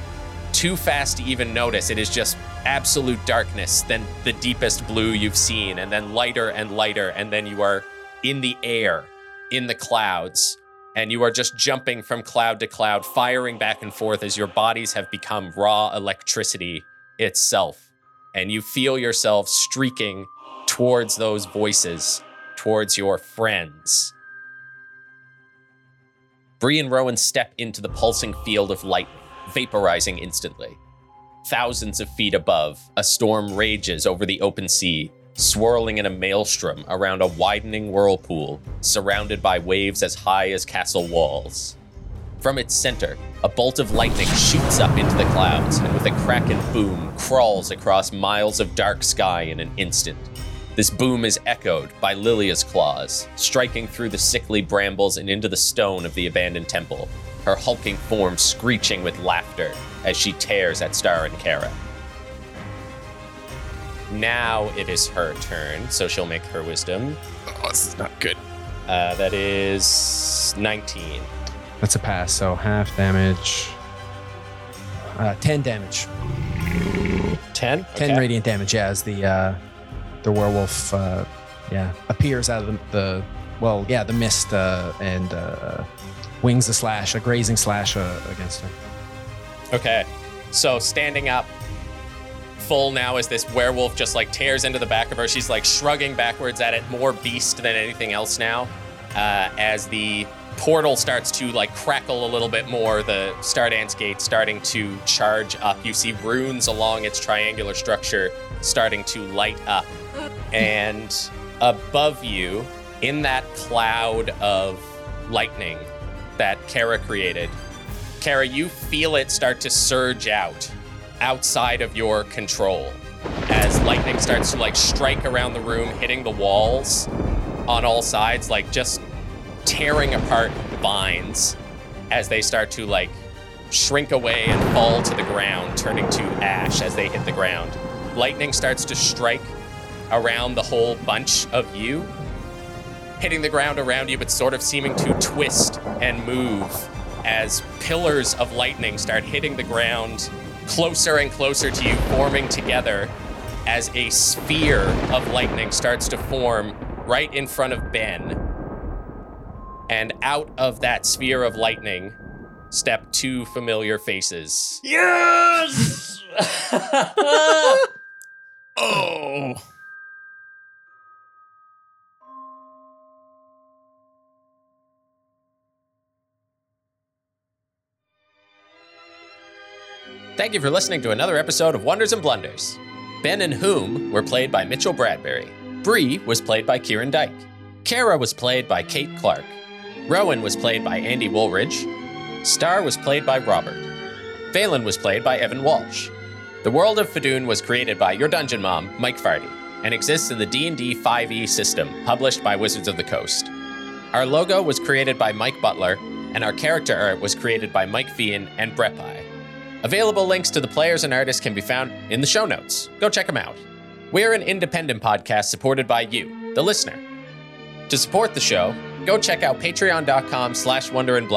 [0.54, 1.90] Too fast to even notice.
[1.90, 6.76] It is just absolute darkness, then the deepest blue you've seen, and then lighter and
[6.76, 7.84] lighter, and then you are
[8.24, 9.06] in the air,
[9.52, 10.58] in the clouds,
[10.96, 14.48] and you are just jumping from cloud to cloud, firing back and forth as your
[14.48, 16.84] bodies have become raw electricity
[17.20, 17.92] itself.
[18.34, 20.26] And you feel yourself streaking
[20.66, 22.24] towards those voices,
[22.56, 24.14] towards your friends.
[26.60, 29.08] Bree and Rowan step into the pulsing field of light,
[29.50, 30.78] vaporizing instantly.
[31.48, 36.84] Thousands of feet above, a storm rages over the open sea, swirling in a maelstrom
[36.88, 41.78] around a widening whirlpool, surrounded by waves as high as castle walls.
[42.40, 46.12] From its center, a bolt of lightning shoots up into the clouds and, with a
[46.26, 50.18] crack and boom, crawls across miles of dark sky in an instant.
[50.76, 55.58] This boom is echoed by Lilia's claws, striking through the sickly brambles and into the
[55.58, 57.10] stone of the abandoned temple,
[57.46, 59.74] her hulking form screeching with laughter
[60.06, 61.72] as she tears at Star and Kara.
[64.12, 67.16] Now it is her turn, so she'll make her wisdom.
[67.48, 68.38] Oh, this is not good.
[68.88, 71.22] Uh, that is 19.
[71.80, 72.32] That's a pass.
[72.32, 73.70] So half damage.
[75.18, 76.08] Uh, 10 damage.
[77.54, 77.86] 10?
[77.96, 79.56] 10 radiant damage, yeah, as the uh,
[80.24, 81.26] the werewolf uh,
[81.72, 83.24] yeah, appears out of the, the
[83.60, 85.84] well, yeah, the mist uh, and uh,
[86.42, 88.70] wings a slash, a grazing slash uh, against her.
[89.74, 90.06] Okay.
[90.52, 91.46] So standing up,
[92.62, 95.28] full now as this werewolf just like tears into the back of her.
[95.28, 98.68] She's like shrugging backwards at it, more beast than anything else now.
[99.16, 100.26] Uh, as the
[100.58, 105.56] portal starts to like crackle a little bit more, the Stardance gate starting to charge
[105.62, 105.84] up.
[105.86, 108.32] You see runes along its triangular structure
[108.62, 109.86] starting to light up.
[110.54, 111.14] And
[111.60, 112.66] above you,
[113.02, 114.80] in that cloud of
[115.30, 115.80] lightning
[116.38, 117.50] that Kara created,
[118.20, 120.72] Kara, you feel it start to surge out
[121.22, 122.92] outside of your control
[123.50, 127.08] as lightning starts to like strike around the room, hitting the walls
[127.68, 129.00] on all sides, like just
[129.64, 130.52] tearing apart
[130.82, 131.56] vines
[132.10, 133.10] as they start to like
[133.70, 137.72] shrink away and fall to the ground, turning to ash as they hit the ground.
[138.16, 139.42] Lightning starts to strike
[140.12, 142.06] around the whole bunch of you,
[143.20, 146.90] hitting the ground around you, but sort of seeming to twist and move
[147.24, 150.30] as pillars of lightning start hitting the ground
[150.72, 153.10] closer and closer to you, forming together
[153.68, 158.40] as a sphere of lightning starts to form right in front of Ben.
[159.90, 162.14] And out of that sphere of lightning
[162.70, 164.80] step two familiar faces.
[164.84, 166.24] Yes!
[168.78, 169.56] Oh.
[180.42, 182.80] Thank you for listening to another episode of Wonders and Blunders.
[183.22, 185.48] Ben and Whom were played by Mitchell Bradbury.
[185.84, 187.30] Bree was played by Kieran Dyke.
[187.84, 189.44] Kara was played by Kate Clark.
[190.08, 191.86] Rowan was played by Andy Woolridge.
[192.42, 193.76] Star was played by Robert.
[194.52, 196.10] Valen was played by Evan Walsh.
[196.64, 199.48] The world of Fadoon was created by your dungeon mom, Mike Farty,
[199.84, 203.48] and exists in the D&D 5e system, published by Wizards of the Coast.
[204.12, 206.00] Our logo was created by Mike Butler,
[206.34, 209.21] and our character art was created by Mike Fian and Brett Pye.
[209.84, 212.90] Available links to the players and artists can be found in the show notes.
[213.00, 213.56] Go check them out.
[214.12, 217.00] We're an independent podcast supported by you, the listener.
[217.90, 218.76] To support the show,
[219.06, 221.30] go check out patreon.com slash wonder and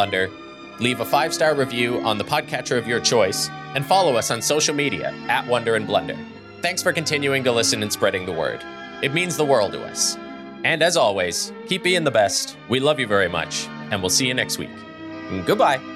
[0.80, 4.74] leave a five-star review on the podcatcher of your choice, and follow us on social
[4.74, 6.18] media at Wonder and Blunder.
[6.62, 8.60] Thanks for continuing to listen and spreading the word.
[9.02, 10.16] It means the world to us.
[10.64, 12.56] And as always, keep being the best.
[12.68, 14.70] We love you very much, and we'll see you next week.
[15.46, 15.93] Goodbye.